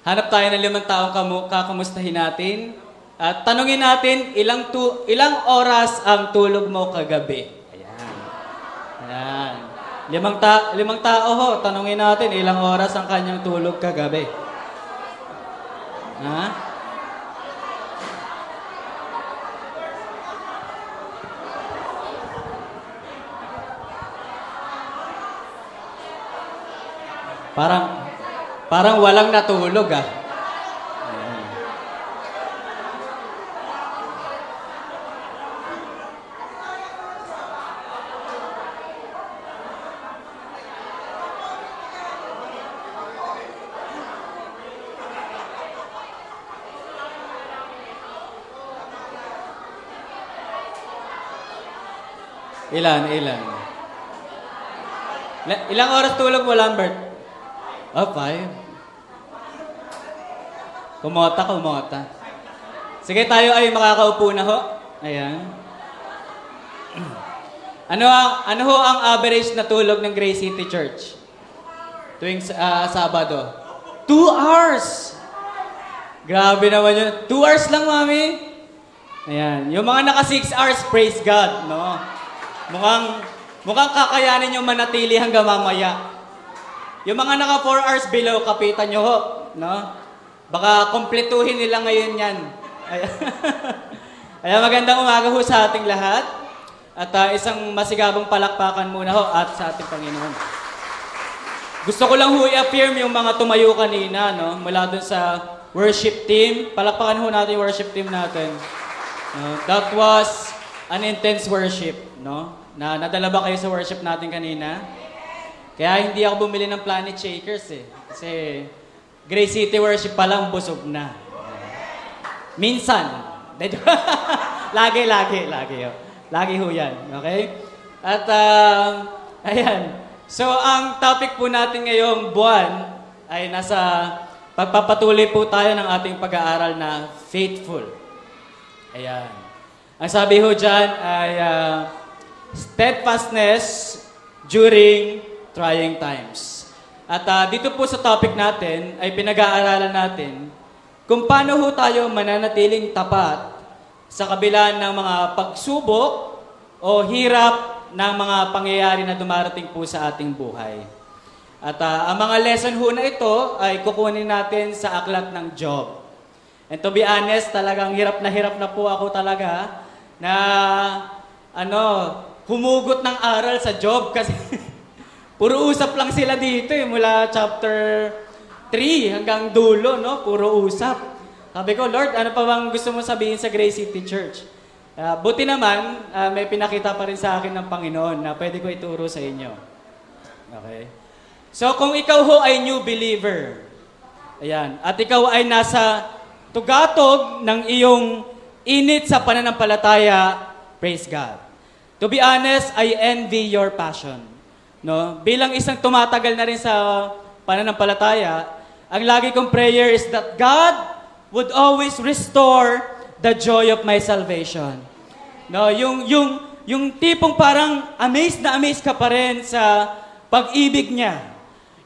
[0.00, 2.72] Hanap tayo ng limang taong kamu- kakamustahin natin.
[3.20, 7.52] At tanungin natin, ilang, tu- ilang oras ang tulog mo kagabi?
[7.76, 8.16] Ayan.
[9.04, 9.54] Ayan.
[10.08, 14.24] Limang, ta- limang tao ho, tanungin natin, ilang oras ang kanyang tulog kagabi?
[16.24, 16.44] Ha?
[27.52, 28.09] Parang,
[28.70, 30.06] parang walang natulog ah.
[31.10, 31.42] Ayan.
[52.70, 53.40] Ilan, ilan?
[55.50, 57.09] La- ilang oras tulog mo, Lambert?
[57.90, 58.46] Oh, five.
[61.02, 62.00] Kumota, kumota.
[63.00, 64.58] Sige, tayo ay makakaupo na ho.
[65.02, 65.38] Ayan.
[67.90, 71.18] Ano ang ano ho ang average na tulog ng Gray City Church?
[72.22, 73.50] Tuwing ah, Sabado.
[74.06, 75.18] Two hours!
[76.22, 77.10] Grabe naman yun.
[77.26, 78.38] Two hours lang, mami.
[79.26, 79.74] Ayan.
[79.74, 81.98] Yung mga naka six hours, praise God, no?
[82.70, 83.26] Mukhang,
[83.66, 86.19] mukhang kakayanin yung manatili hanggang mamaya.
[87.08, 89.16] Yung mga naka 4 hours below, kapitan nyo ho.
[89.56, 89.74] No?
[90.52, 92.36] Baka kompletuhin nila ngayon yan.
[92.90, 93.08] Ay-
[94.44, 96.24] Kaya magandang umaga ho sa ating lahat.
[96.92, 100.32] At ah, isang masigabong palakpakan muna ho at sa ating Panginoon.
[101.88, 104.60] Gusto ko lang ho i-affirm yung mga tumayo kanina, no?
[104.60, 105.40] Mula dun sa
[105.72, 106.76] worship team.
[106.76, 108.52] Palakpakan ho natin yung worship team natin.
[109.40, 109.56] No?
[109.64, 110.52] That was
[110.92, 112.52] an intense worship, no?
[112.76, 114.99] Na nadala ba kayo sa worship natin kanina?
[115.80, 117.88] Kaya hindi ako bumili ng Planet Shakers eh.
[118.12, 118.30] Kasi
[119.24, 121.16] Gray City Worship pa lang busog na.
[122.60, 123.08] Minsan.
[124.76, 125.88] lagi, lagi, lagi.
[125.88, 125.96] oh.
[126.28, 127.16] Lagi ho yan.
[127.16, 127.64] Okay?
[128.04, 129.08] At, um,
[129.40, 130.04] ayan.
[130.28, 133.00] So, ang topic po natin ngayong buwan
[133.32, 133.80] ay nasa
[134.52, 137.88] pagpapatuloy po tayo ng ating pag-aaral na faithful.
[138.92, 139.32] Ayan.
[139.96, 141.88] Ang sabi ho dyan ay uh,
[142.52, 143.96] steadfastness
[144.44, 146.70] during trying times.
[147.10, 150.46] At ah, dito po sa topic natin ay pinag-aaralan natin
[151.10, 153.50] kung paano ho tayo mananatiling tapat
[154.06, 156.12] sa kabila ng mga pagsubok
[156.78, 160.86] o hirap ng mga pangyayari na dumarating po sa ating buhay.
[161.58, 166.00] At ah, ang mga lesson ho na ito ay kukunin natin sa aklat ng Job.
[166.70, 169.82] And to be honest, talagang hirap na hirap na po ako talaga
[170.22, 170.34] na
[171.50, 171.82] ano,
[172.46, 174.30] humugot ng aral sa Job kasi
[175.40, 178.12] puro usap lang sila dito eh, mula chapter
[178.68, 180.20] 3 hanggang dulo, no?
[180.20, 181.00] Puro usap.
[181.56, 184.44] Sabi ko, Lord, ano pa bang gusto mo sabihin sa Grace City Church?
[185.00, 188.68] Ah, buti naman, ah, may pinakita pa rin sa akin ng Panginoon na pwede ko
[188.68, 189.50] ituro sa inyo.
[190.60, 190.84] Okay?
[191.50, 193.64] So, kung ikaw ho ay new believer,
[194.44, 196.04] ayan, at ikaw ay nasa
[196.54, 198.28] tugatog ng iyong
[198.62, 201.42] init sa pananampalataya, praise God.
[201.98, 204.29] To be honest, I envy your passion.
[204.80, 205.20] No?
[205.20, 206.72] Bilang isang tumatagal na rin sa
[207.44, 208.48] pananampalataya,
[208.90, 210.74] ang lagi kong prayer is that God
[211.30, 212.82] would always restore
[213.20, 214.80] the joy of my salvation.
[215.46, 216.28] No, yung yung
[216.64, 219.94] yung tipong parang amazed na amazed ka pa rin sa
[220.30, 221.18] pag-ibig niya.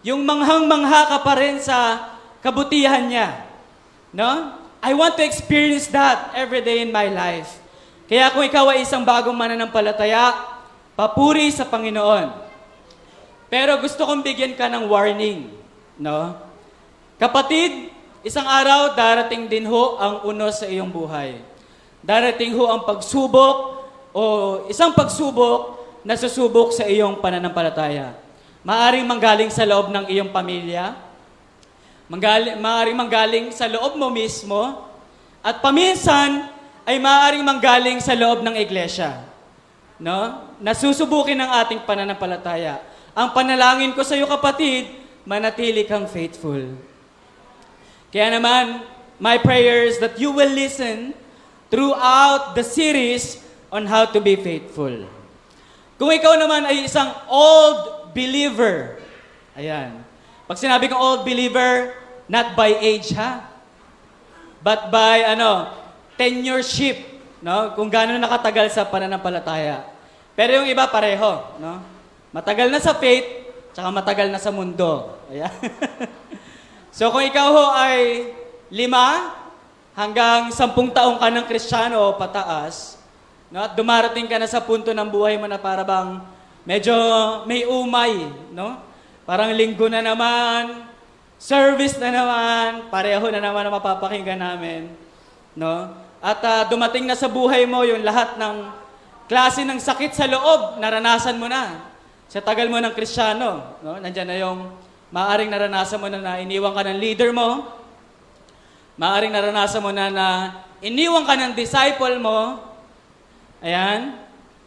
[0.04, 2.08] Yung manghang-mangha ka pa rin sa
[2.44, 3.48] kabutihan niya.
[4.12, 4.60] No?
[4.84, 7.56] I want to experience that every day in my life.
[8.04, 10.36] Kaya kung ikaw ay isang bagong mananampalataya,
[10.92, 12.43] papuri sa Panginoon.
[13.54, 15.46] Pero gusto kong bigyan ka ng warning,
[15.94, 16.34] no?
[17.22, 17.86] Kapatid,
[18.26, 21.38] isang araw darating din ho ang unos sa iyong buhay.
[22.02, 24.22] Darating ho ang pagsubok o
[24.66, 28.18] isang pagsubok na susubok sa iyong pananampalataya.
[28.66, 30.98] Maaring manggaling sa loob ng iyong pamilya,
[32.10, 34.82] manggaling, maaring manggaling sa loob mo mismo,
[35.46, 36.50] at paminsan
[36.82, 39.22] ay maaaring manggaling sa loob ng iglesia.
[40.02, 40.42] No?
[40.58, 42.93] Nasusubukin ng ating pananampalataya.
[43.14, 44.90] Ang panalangin ko sa iyo kapatid,
[45.22, 46.74] manatili kang faithful.
[48.10, 48.82] Kaya naman,
[49.22, 51.14] my prayer is that you will listen
[51.70, 53.38] throughout the series
[53.70, 55.06] on how to be faithful.
[55.94, 58.98] Kung ikaw naman ay isang old believer,
[59.54, 60.02] ayan.
[60.50, 61.94] Pag sinabi kong old believer,
[62.26, 63.46] not by age ha,
[64.58, 65.70] but by ano,
[66.18, 66.98] tenureship,
[67.38, 67.78] no?
[67.78, 69.86] Kung gaano nakatagal sa pananampalataya.
[70.34, 71.93] Pero yung iba pareho, no?
[72.34, 75.14] Matagal na sa faith, tsaka matagal na sa mundo.
[75.30, 75.54] Ayan.
[76.94, 78.30] So kung ikaw ho ay
[78.70, 79.34] lima
[79.98, 83.02] hanggang sampung taong ka ng kristyano o pataas,
[83.50, 86.22] no, at dumarating ka na sa punto ng buhay mo na para bang
[86.62, 86.94] medyo
[87.50, 88.78] may umay, no?
[89.26, 90.86] Parang linggo na naman,
[91.34, 94.86] service na naman, pareho na naman ang mapapakinggan namin,
[95.58, 95.98] no?
[96.22, 98.70] At ah, dumating na sa buhay mo yung lahat ng
[99.26, 101.93] klase ng sakit sa loob, naranasan mo na.
[102.34, 103.94] Sa tagal mo ng kristyano, no?
[104.02, 104.74] Nandiyan na yung
[105.14, 107.62] maaring naranasan mo na na iniwan ka ng leader mo,
[108.98, 110.26] maaring naranasan mo na na
[110.82, 112.58] iniwan ka ng disciple mo,
[113.62, 114.18] ayan,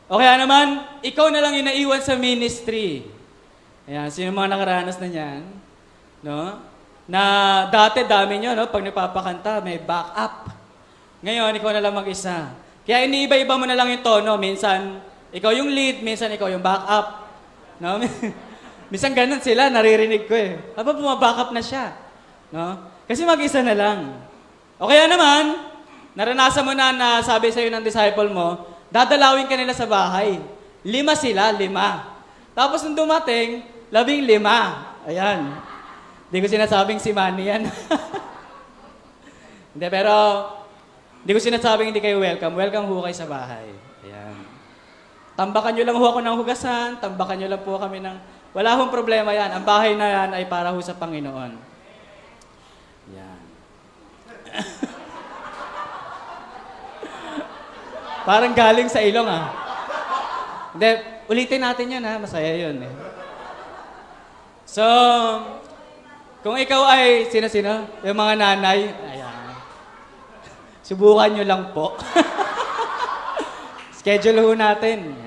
[0.08, 3.04] o kaya naman, ikaw na lang yung sa ministry.
[3.84, 5.44] Ayan, sino mga nakaranas na niyan?
[6.24, 6.64] No?
[7.04, 7.22] Na
[7.68, 8.72] dati dami nyo, no?
[8.72, 10.56] Pag napapakanta, may backup.
[11.20, 12.48] Ngayon, ikaw na lang mag-isa.
[12.88, 14.40] Kaya iniiba-iba mo na lang yung tono.
[14.40, 15.04] Minsan,
[15.36, 17.27] ikaw yung lead, minsan ikaw yung backup.
[17.78, 18.02] No?
[18.92, 20.58] minsan ganun sila, naririnig ko eh.
[20.74, 21.94] Aba, bumabackup na siya.
[22.50, 22.90] No?
[23.06, 24.00] Kasi mag-isa na lang.
[24.78, 25.58] O kaya naman,
[26.14, 30.40] naranasan mo na na sabi sa'yo ng disciple mo, dadalawin ka nila sa bahay.
[30.86, 32.18] Lima sila, lima.
[32.58, 34.90] Tapos nung dumating, labing lima.
[35.08, 35.56] Ayan.
[36.28, 37.64] Hindi ko sinasabing si Manny yan.
[39.74, 40.14] hindi, pero
[41.24, 42.56] hindi ko sinasabing hindi kayo welcome.
[42.56, 43.87] Welcome ho kayo sa bahay.
[45.38, 48.18] Tambakan nyo lang ho ako ng hugasan, tambakan nyo lang po kami ng...
[48.58, 49.54] Wala hong problema yan.
[49.54, 51.54] Ang bahay na yan ay para ho sa Panginoon.
[53.14, 53.40] Yan.
[58.28, 59.54] Parang galing sa ilong ah.
[60.74, 62.18] Hindi, ulitin natin yun ha.
[62.18, 62.90] Masaya yun eh.
[64.66, 64.82] So,
[66.42, 67.86] kung ikaw ay, sino-sino?
[68.02, 69.54] Yung mga nanay, ayan.
[70.82, 71.94] Subukan nyo lang po.
[74.02, 75.27] Schedule ho natin.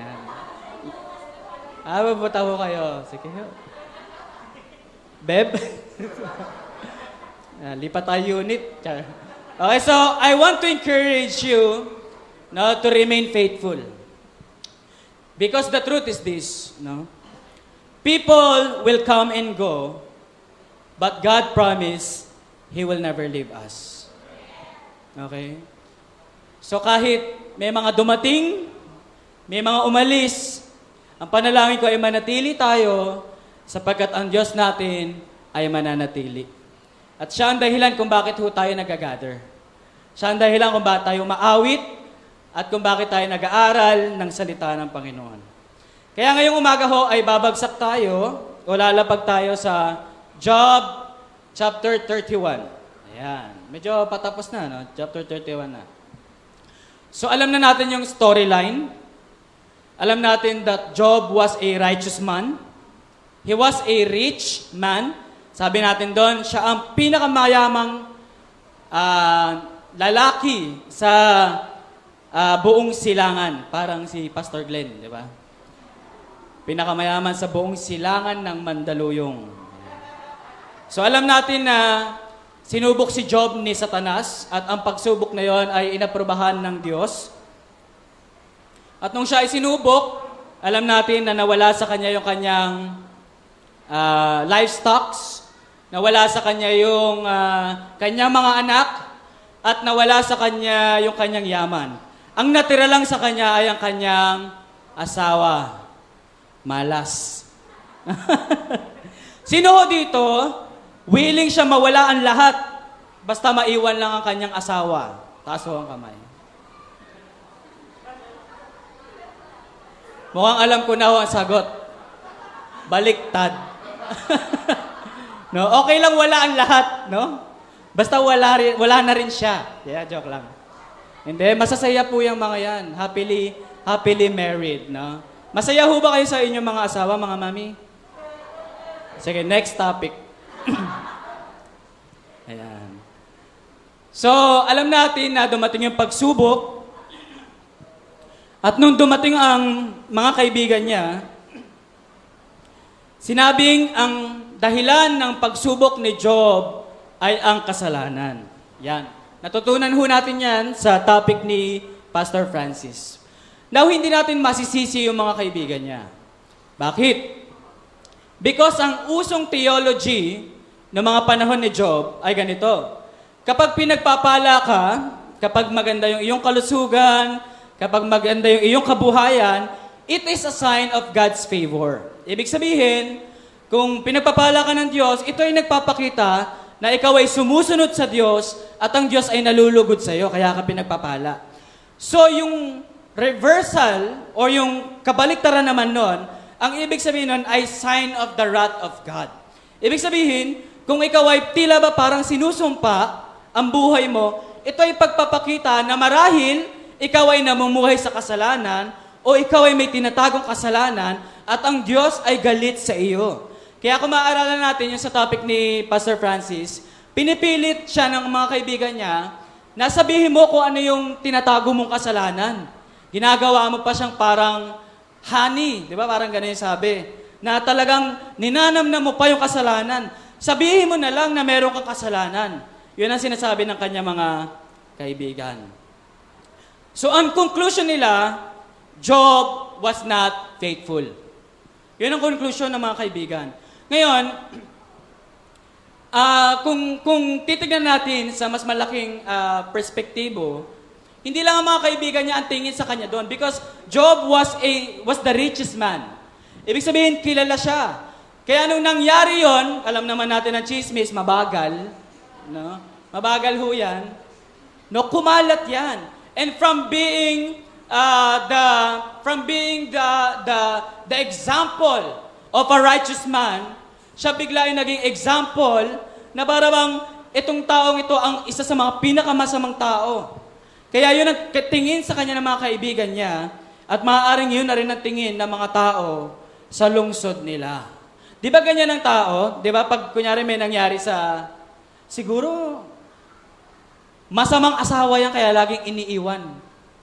[1.81, 3.01] Ah, mabuta ho kayo.
[3.09, 3.29] Sige.
[5.21, 5.49] Beb?
[7.61, 8.81] Ah, lipat tayo unit.
[8.81, 11.93] Okay, so I want to encourage you
[12.49, 13.77] no, to remain faithful.
[15.37, 17.05] Because the truth is this, no?
[18.01, 20.01] People will come and go,
[20.97, 22.33] but God promised
[22.73, 24.09] He will never leave us.
[25.13, 25.61] Okay?
[26.65, 28.73] So kahit may mga dumating,
[29.45, 30.50] may mga umalis,
[31.21, 33.21] ang panalangin ko ay manatili tayo
[33.69, 35.21] sapagkat ang Diyos natin
[35.53, 36.49] ay mananatili.
[37.21, 39.37] At siya ang dahilan kung bakit ho tayo nag-gather.
[40.17, 41.77] Siya ang dahilan kung bakit tayo maawit
[42.57, 45.39] at kung bakit tayo nag-aaral ng salita ng Panginoon.
[46.17, 50.01] Kaya ngayong umaga ho ay babagsak tayo o lalapag tayo sa
[50.41, 51.13] Job
[51.53, 52.65] chapter 31.
[53.13, 53.53] Ayan.
[53.69, 54.79] Medyo patapos na, no?
[54.97, 55.85] Chapter 31 na.
[57.13, 58.89] So alam na natin yung storyline.
[60.01, 62.57] Alam natin that Job was a righteous man.
[63.45, 65.13] He was a rich man.
[65.53, 68.09] Sabi natin doon, siya ang pinakamayamang
[68.89, 69.51] uh,
[69.93, 71.11] lalaki sa
[72.33, 73.69] uh, buong silangan.
[73.69, 75.21] Parang si Pastor Glenn, di ba?
[76.65, 79.39] Pinakamayaman sa buong silangan ng Mandaluyong.
[80.89, 81.77] So alam natin na
[82.65, 87.29] sinubok si Job ni Satanas at ang pagsubok na yon ay inaprubahan ng Diyos.
[89.01, 90.21] At nung siya ay sinubok,
[90.61, 93.01] alam natin na nawala sa kanya yung kanyang
[93.89, 95.41] uh, livestocks,
[95.91, 98.87] Nawala sa kanya yung uh, kanyang mga anak
[99.59, 101.99] at nawala sa kanya yung kanyang yaman.
[102.31, 104.55] Ang natira lang sa kanya ay ang kanyang
[104.95, 105.83] asawa.
[106.63, 107.43] Malas.
[109.51, 110.23] Sino ho dito,
[111.11, 112.55] willing siya mawala ang lahat
[113.27, 115.27] basta maiwan lang ang kanyang asawa?
[115.43, 116.20] Taas ho ang kamay.
[120.31, 121.67] Mukhang alam ko na ang sagot.
[122.87, 123.53] Baliktad.
[125.51, 125.67] No?
[125.83, 127.43] Okay lang wala ang lahat, no?
[127.91, 129.83] Basta wala, rin, wala na rin siya.
[129.83, 130.47] Yeah, joke lang.
[131.27, 132.83] Hindi, masasaya po yung mga yan.
[132.95, 133.51] Happily,
[133.83, 135.19] happily married, no?
[135.51, 137.75] Masaya ho ba kayo sa inyong mga asawa, mga mami?
[139.19, 140.15] Sige, next topic.
[142.49, 142.95] Ayan.
[144.15, 144.31] So,
[144.63, 146.80] alam natin na dumating yung pagsubok.
[148.61, 151.25] At nung dumating ang mga kaibigan niya,
[153.17, 156.85] sinabing ang dahilan ng pagsubok ni Job
[157.17, 158.45] ay ang kasalanan.
[158.85, 159.09] Yan.
[159.41, 161.81] Natutunan ho natin yan sa topic ni
[162.13, 163.17] Pastor Francis.
[163.73, 166.05] Now, hindi natin masisisi yung mga kaibigan niya.
[166.77, 167.17] Bakit?
[168.37, 170.53] Because ang usong theology
[170.93, 173.01] ng mga panahon ni Job ay ganito.
[173.41, 174.83] Kapag pinagpapala ka,
[175.41, 177.41] kapag maganda yung iyong kalusugan,
[177.81, 179.65] kapag maganda yung iyong kabuhayan,
[180.05, 182.13] it is a sign of God's favor.
[182.29, 183.25] Ibig sabihin,
[183.73, 188.93] kung pinagpapala ka ng Diyos, ito ay nagpapakita na ikaw ay sumusunod sa Diyos at
[188.93, 191.41] ang Diyos ay nalulugod sa iyo, kaya ka pinagpapala.
[191.97, 192.85] So yung
[193.17, 196.29] reversal or yung kabaliktaran naman nun,
[196.61, 199.33] ang ibig sabihin nun ay sign of the wrath of God.
[199.81, 203.25] Ibig sabihin, kung ikaw ay tila ba parang sinusumpa
[203.57, 208.93] ang buhay mo, ito ay pagpapakita na marahil ikaw ay namumuhay sa kasalanan
[209.25, 211.17] o ikaw ay may tinatagong kasalanan
[211.49, 213.49] at ang Diyos ay galit sa iyo.
[213.81, 216.85] Kaya kung maaaralan natin yung sa topic ni Pastor Francis,
[217.17, 219.33] pinipilit siya ng mga kaibigan niya
[219.73, 222.69] na sabihin mo kung ano yung tinatago mong kasalanan.
[223.09, 224.77] Ginagawa mo pa siyang parang
[225.25, 226.05] honey, di ba?
[226.05, 227.01] Parang ganun yung sabi.
[227.41, 230.13] Na talagang ninanam na mo pa yung kasalanan.
[230.37, 232.61] Sabihin mo na lang na meron kang kasalanan.
[232.93, 234.27] Yun ang sinasabi ng kanya mga
[235.01, 235.80] kaibigan.
[236.91, 238.39] So ang conclusion nila,
[239.01, 241.03] Job was not faithful.
[241.97, 243.47] Yun ang conclusion ng mga kaibigan.
[243.89, 244.23] Ngayon,
[246.11, 250.67] uh, kung, kung titignan natin sa mas malaking uh, perspektibo,
[251.21, 255.01] hindi lang ang mga kaibigan niya ang tingin sa kanya doon because Job was a
[255.05, 256.17] was the richest man.
[256.65, 258.09] Ibig sabihin, kilala siya.
[258.41, 261.93] Kaya nung nangyari yon, alam naman natin ang chismis, mabagal.
[262.49, 262.81] No?
[263.13, 264.01] Mabagal ho yan.
[264.89, 266.10] No, kumalat yan.
[266.37, 268.67] And from being uh, the
[269.19, 270.11] from being the
[270.47, 270.61] the
[271.11, 272.23] the example
[272.55, 273.75] of a righteous man,
[274.15, 275.99] siya bigla ay naging example
[276.31, 277.03] na parang
[277.35, 280.39] itong taong ito ang isa sa mga pinakamasamang tao.
[280.91, 283.51] Kaya yun ang tingin sa kanya ng mga kaibigan niya
[283.87, 286.35] at maaaring yun na rin ang tingin ng mga tao
[286.71, 287.87] sa lungsod nila.
[288.43, 289.59] Di ba ganyan ang tao?
[289.63, 291.47] Di ba pag kunyari may nangyari sa,
[292.11, 292.83] siguro,
[294.31, 296.39] masamang asawa yan kaya laging iniiwan.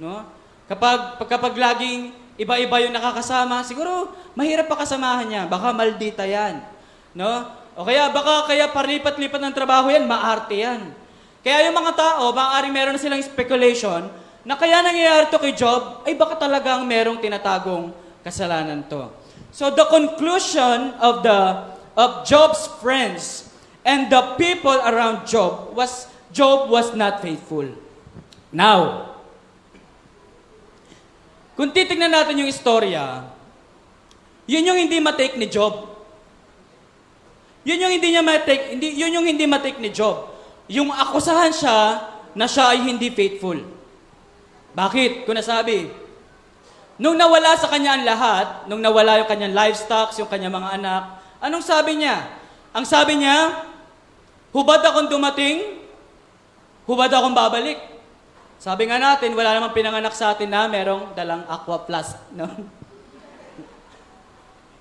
[0.01, 0.25] No?
[0.65, 5.43] Kapag, kapag laging iba-iba yung nakakasama, siguro mahirap pa kasamahan niya.
[5.45, 6.65] Baka maldita yan.
[7.13, 7.45] No?
[7.79, 10.91] O kaya baka kaya paripat-lipat ng trabaho yan, maarte yan.
[11.45, 14.09] Kaya yung mga tao, maaaring meron na silang speculation
[14.43, 17.93] na kaya nangyayari to kay Job, ay baka talagang merong tinatagong
[18.25, 19.07] kasalanan to.
[19.55, 21.41] So the conclusion of the
[21.99, 23.51] of Job's friends
[23.83, 27.65] and the people around Job was Job was not faithful.
[28.53, 29.13] Now,
[31.59, 33.27] kung titignan natin yung istorya,
[34.49, 35.91] yun yung hindi matake ni Job.
[37.69, 40.33] Yun yung hindi niya matake, hindi, yun yung hindi matake ni Job.
[40.73, 41.79] Yung akusahan siya
[42.33, 43.61] na siya ay hindi faithful.
[44.73, 45.27] Bakit?
[45.27, 45.91] Kung nasabi,
[46.97, 51.03] nung nawala sa kanya ang lahat, nung nawala yung kanyang livestock, yung kanyang mga anak,
[51.43, 52.39] anong sabi niya?
[52.73, 53.67] Ang sabi niya,
[54.55, 55.83] hubad akong dumating,
[56.89, 57.79] hubad akong babalik.
[58.59, 62.17] Sabi nga natin, wala namang pinanganak sa atin na merong dalang aqua plus.
[62.35, 62.49] No?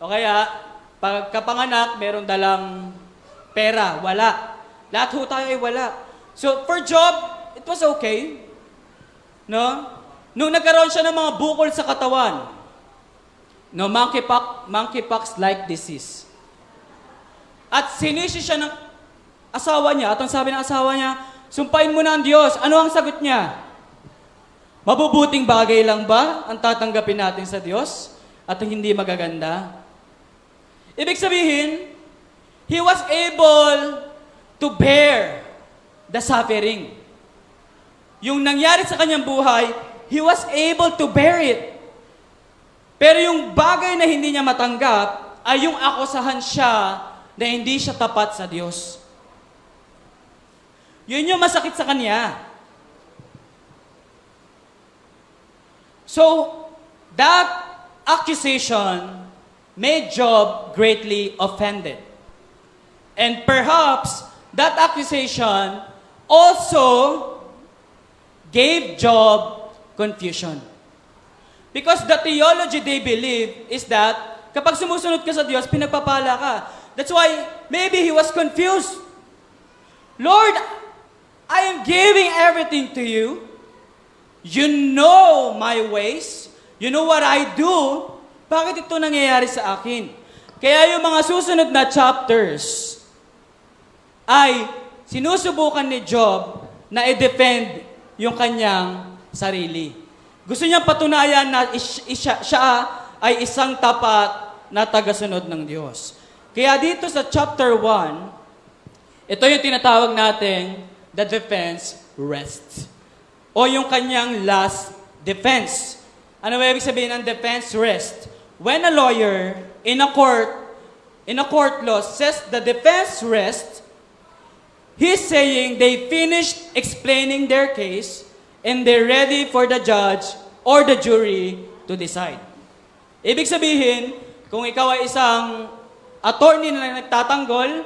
[0.01, 0.49] o kaya,
[0.97, 2.89] Pagkapanganak, meron dalang
[3.53, 4.01] pera.
[4.01, 4.57] Wala.
[4.89, 5.93] Lahat ho tayo ay wala.
[6.33, 7.13] So, for job,
[7.53, 8.41] it was okay.
[9.45, 9.93] No?
[10.33, 12.49] Nung nagkaroon siya ng mga bukol sa katawan,
[13.73, 16.29] no, monkeypox, monkeypox-like disease.
[17.73, 18.73] At sinisi siya ng
[19.49, 22.55] asawa niya, at ang sabi ng asawa niya, sumpain mo na ang Diyos.
[22.59, 23.59] Ano ang sagot niya?
[24.87, 28.15] Mabubuting bagay lang ba ang tatanggapin natin sa Diyos
[28.47, 29.83] at hindi magaganda?
[30.95, 31.91] Ibig sabihin,
[32.71, 34.07] he was able
[34.57, 35.43] to bear
[36.07, 36.95] the suffering.
[38.23, 39.69] Yung nangyari sa kanyang buhay,
[40.07, 41.75] he was able to bear it.
[42.97, 46.97] Pero yung bagay na hindi niya matanggap ay yung akusahan siya
[47.37, 48.97] na hindi siya tapat sa Diyos.
[51.07, 52.35] Yun yung masakit sa kanya.
[56.03, 56.51] So,
[57.15, 57.47] that
[58.03, 59.27] accusation
[59.75, 61.99] made Job greatly offended.
[63.15, 64.23] And perhaps
[64.53, 65.81] that accusation
[66.27, 67.39] also
[68.51, 70.61] gave Job confusion.
[71.71, 74.15] Because the theology they believe is that
[74.55, 76.53] kapag sumusunod ka sa Diyos, pinagpapala ka.
[76.97, 78.97] That's why maybe he was confused.
[80.17, 80.57] Lord,
[81.47, 83.47] I am giving everything to you.
[84.43, 86.51] You know my ways.
[86.79, 88.07] You know what I do.
[88.47, 90.11] Bakit ito nangyayari sa akin?
[90.59, 92.97] Kaya yung mga susunod na chapters
[94.27, 94.67] ay
[95.07, 97.83] sinusubukan ni Job na i-defend
[98.19, 99.95] yung kanyang sarili.
[100.47, 102.87] Gusto niyang patunayan na siya, siya
[103.19, 106.15] ay isang tapat na tagasunod ng Diyos.
[106.55, 110.87] Kaya dito sa chapter 1, ito yung tinatawag natin
[111.17, 112.85] the defense rest.
[113.57, 114.93] O yung kanyang last
[115.25, 115.97] defense.
[116.45, 118.37] Ano ba ibig sabihin ng defense rest?
[118.57, 119.55] when a lawyer
[119.85, 120.49] in a court
[121.25, 123.81] in a court law says the defense rests,
[124.97, 128.25] He's saying they finished explaining their case
[128.65, 130.25] and they're ready for the judge
[130.65, 132.41] or the jury to decide.
[133.21, 134.17] Ibig sabihin,
[134.49, 135.69] kung ikaw ay isang
[136.25, 137.85] attorney na nagtatanggol,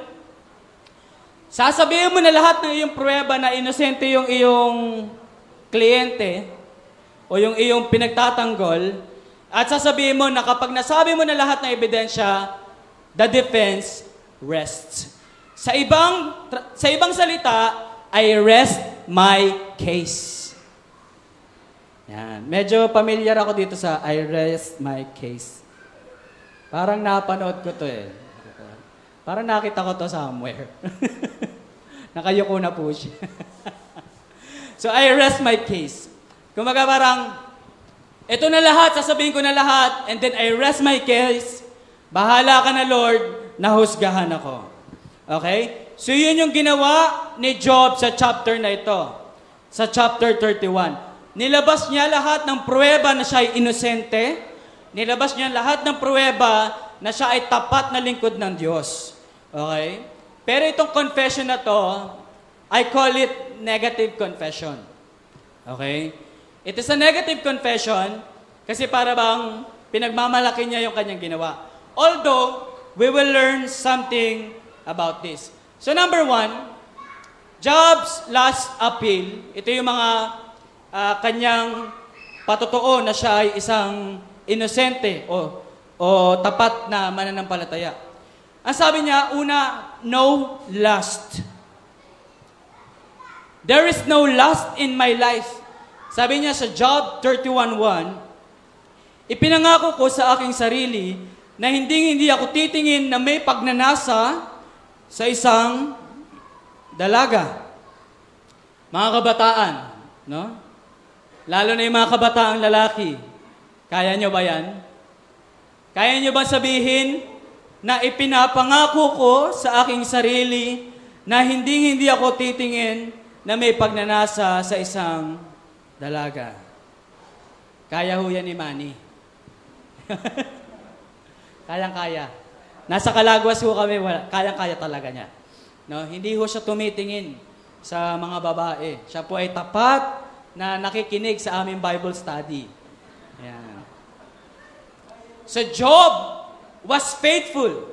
[1.52, 4.76] sasabihin mo na lahat ng iyong pruweba na inosente yung iyong
[5.68, 6.48] kliyente
[7.28, 9.12] o yung iyong pinagtatanggol
[9.52, 12.56] at sasabihin mo na kapag nasabi mo na lahat ng ebidensya,
[13.12, 14.08] the defense
[14.40, 15.12] rests.
[15.52, 16.32] Sa ibang
[16.72, 17.76] sa ibang salita,
[18.08, 20.56] I rest my case.
[22.08, 22.48] Yan.
[22.48, 25.60] Medyo familiar ako dito sa I rest my case.
[26.72, 28.21] Parang napanood ko to eh.
[29.22, 30.66] Parang nakita ko to somewhere.
[32.16, 33.14] Nakayuko na po siya.
[34.82, 36.10] so I rest my case.
[36.52, 37.32] Kumaga parang,
[38.26, 41.62] ito na lahat, sasabihin ko na lahat, and then I rest my case.
[42.12, 43.22] Bahala ka na Lord,
[43.56, 44.68] nahusgahan ako.
[45.38, 45.88] Okay?
[45.94, 49.00] So yun yung ginawa ni Job sa chapter na ito.
[49.72, 51.38] Sa chapter 31.
[51.38, 54.36] Nilabas niya lahat ng pruweba na siya ay inosente.
[54.92, 59.18] Nilabas niya lahat ng pruweba na siya ay tapat na lingkod ng Diyos.
[59.50, 60.06] Okay?
[60.46, 62.14] Pero itong confession na to,
[62.70, 64.78] I call it negative confession.
[65.66, 66.14] Okay?
[66.62, 68.22] It is a negative confession
[68.62, 71.66] kasi para bang pinagmamalaki niya yung kanyang ginawa.
[71.98, 74.54] Although, we will learn something
[74.86, 75.50] about this.
[75.82, 76.72] So number one,
[77.62, 80.08] Job's last appeal, ito yung mga
[80.90, 81.94] uh, kanyang
[82.42, 84.18] patotoo na siya ay isang
[84.50, 85.61] inosente o,
[86.02, 87.94] o tapat na mananampalataya.
[88.66, 91.38] Ang sabi niya, una, no lust.
[93.62, 95.46] There is no lust in my life.
[96.10, 98.18] Sabi niya sa Job 31.1,
[99.30, 101.14] Ipinangako ko sa aking sarili
[101.54, 104.50] na hindi hindi ako titingin na may pagnanasa
[105.06, 105.94] sa isang
[106.98, 107.62] dalaga.
[108.90, 109.74] Mga kabataan,
[110.26, 110.58] no?
[111.46, 113.14] Lalo na yung mga kabataang lalaki.
[113.86, 114.91] Kaya nyo ba yan?
[115.92, 117.20] Kaya nyo ba sabihin
[117.84, 120.88] na ipinapangako ko sa aking sarili
[121.28, 123.12] na hindi hindi ako titingin
[123.44, 125.36] na may pagnanasa sa isang
[126.00, 126.56] dalaga?
[127.92, 128.92] Kaya ho yan ni Manny.
[131.68, 132.32] Kayang-kaya.
[132.88, 134.00] Nasa Kalagwas ho kami,
[134.32, 135.28] kayang-kaya talaga niya.
[135.86, 136.08] No?
[136.08, 137.36] Hindi ho siya tumitingin
[137.84, 138.96] sa mga babae.
[139.06, 140.24] Siya po ay tapat
[140.56, 142.66] na nakikinig sa aming Bible study.
[145.52, 146.12] So Job
[146.88, 147.92] was faithful.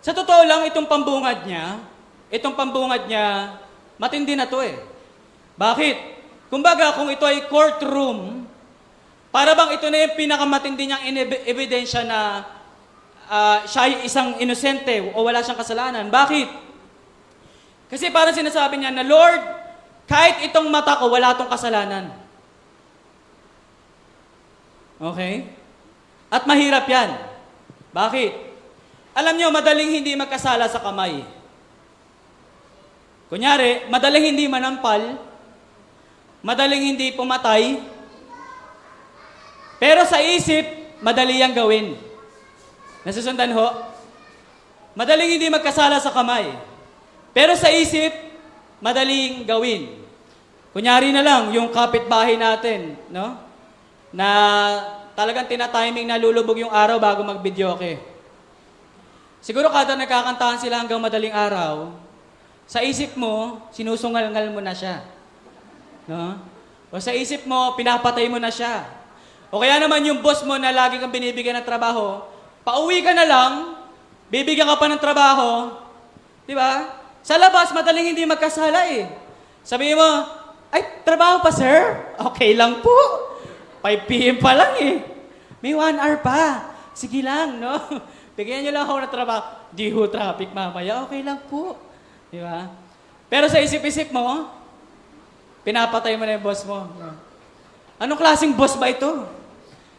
[0.00, 1.84] Sa totoo lang, itong pambungad niya,
[2.32, 3.60] itong pambungad niya,
[4.00, 4.80] matindi na to eh.
[5.60, 5.96] Bakit?
[6.48, 8.48] Kumbaga, kung ito ay courtroom,
[9.28, 11.04] para bang ito na yung pinakamatindi niyang
[11.44, 12.48] ebidensya na
[13.28, 16.08] uh, siya ay isang inosente o wala siyang kasalanan.
[16.08, 16.48] Bakit?
[17.92, 19.44] Kasi parang sinasabi niya na, Lord,
[20.08, 22.16] kahit itong mata ko, wala itong kasalanan.
[24.96, 25.63] Okay?
[26.34, 27.14] At mahirap yan.
[27.94, 28.32] Bakit?
[29.14, 31.22] Alam niyo, madaling hindi magkasala sa kamay.
[33.30, 35.14] Kunyari, madaling hindi manampal,
[36.42, 37.78] madaling hindi pumatay,
[39.78, 40.64] pero sa isip,
[41.02, 41.94] madali yang gawin.
[43.06, 43.68] Nasusundan ho?
[44.94, 46.50] Madaling hindi magkasala sa kamay.
[47.34, 48.10] Pero sa isip,
[48.78, 50.02] madaling gawin.
[50.74, 53.38] Kunyari na lang, yung kapitbahay natin, no?
[54.14, 54.28] Na
[55.14, 57.98] talagang tinatiming na lulubog yung araw bago mag-video okay.
[59.42, 61.94] Siguro kada nagkakantahan sila hanggang madaling araw,
[62.64, 65.04] sa isip mo, sinusungal-ngal mo na siya.
[66.08, 66.40] No?
[66.88, 68.88] O sa isip mo, pinapatay mo na siya.
[69.52, 72.24] O kaya naman yung boss mo na lagi kang binibigyan ng trabaho,
[72.64, 73.52] Pauwi ka na lang,
[74.32, 75.76] bibigyan ka pa ng trabaho,
[76.48, 76.96] di ba?
[77.20, 79.04] Sa labas, madaling hindi magkasala eh.
[79.60, 80.08] Sabihin mo,
[80.72, 81.92] ay, trabaho pa sir?
[82.32, 82.96] Okay lang po.
[83.84, 84.40] 5 p.m.
[84.40, 84.96] pa lang eh.
[85.60, 86.72] May 1 hour pa.
[86.96, 87.76] Sige lang, no?
[88.36, 89.42] Bigyan niyo lang ako ng trabaho.
[89.68, 91.76] Di ho traffic mamaya, okay lang po.
[92.32, 92.72] Di ba?
[93.28, 94.48] Pero sa isip-isip mo,
[95.68, 96.88] pinapatay mo na yung boss mo.
[96.96, 97.12] No?
[98.00, 99.28] Anong klaseng boss ba ito?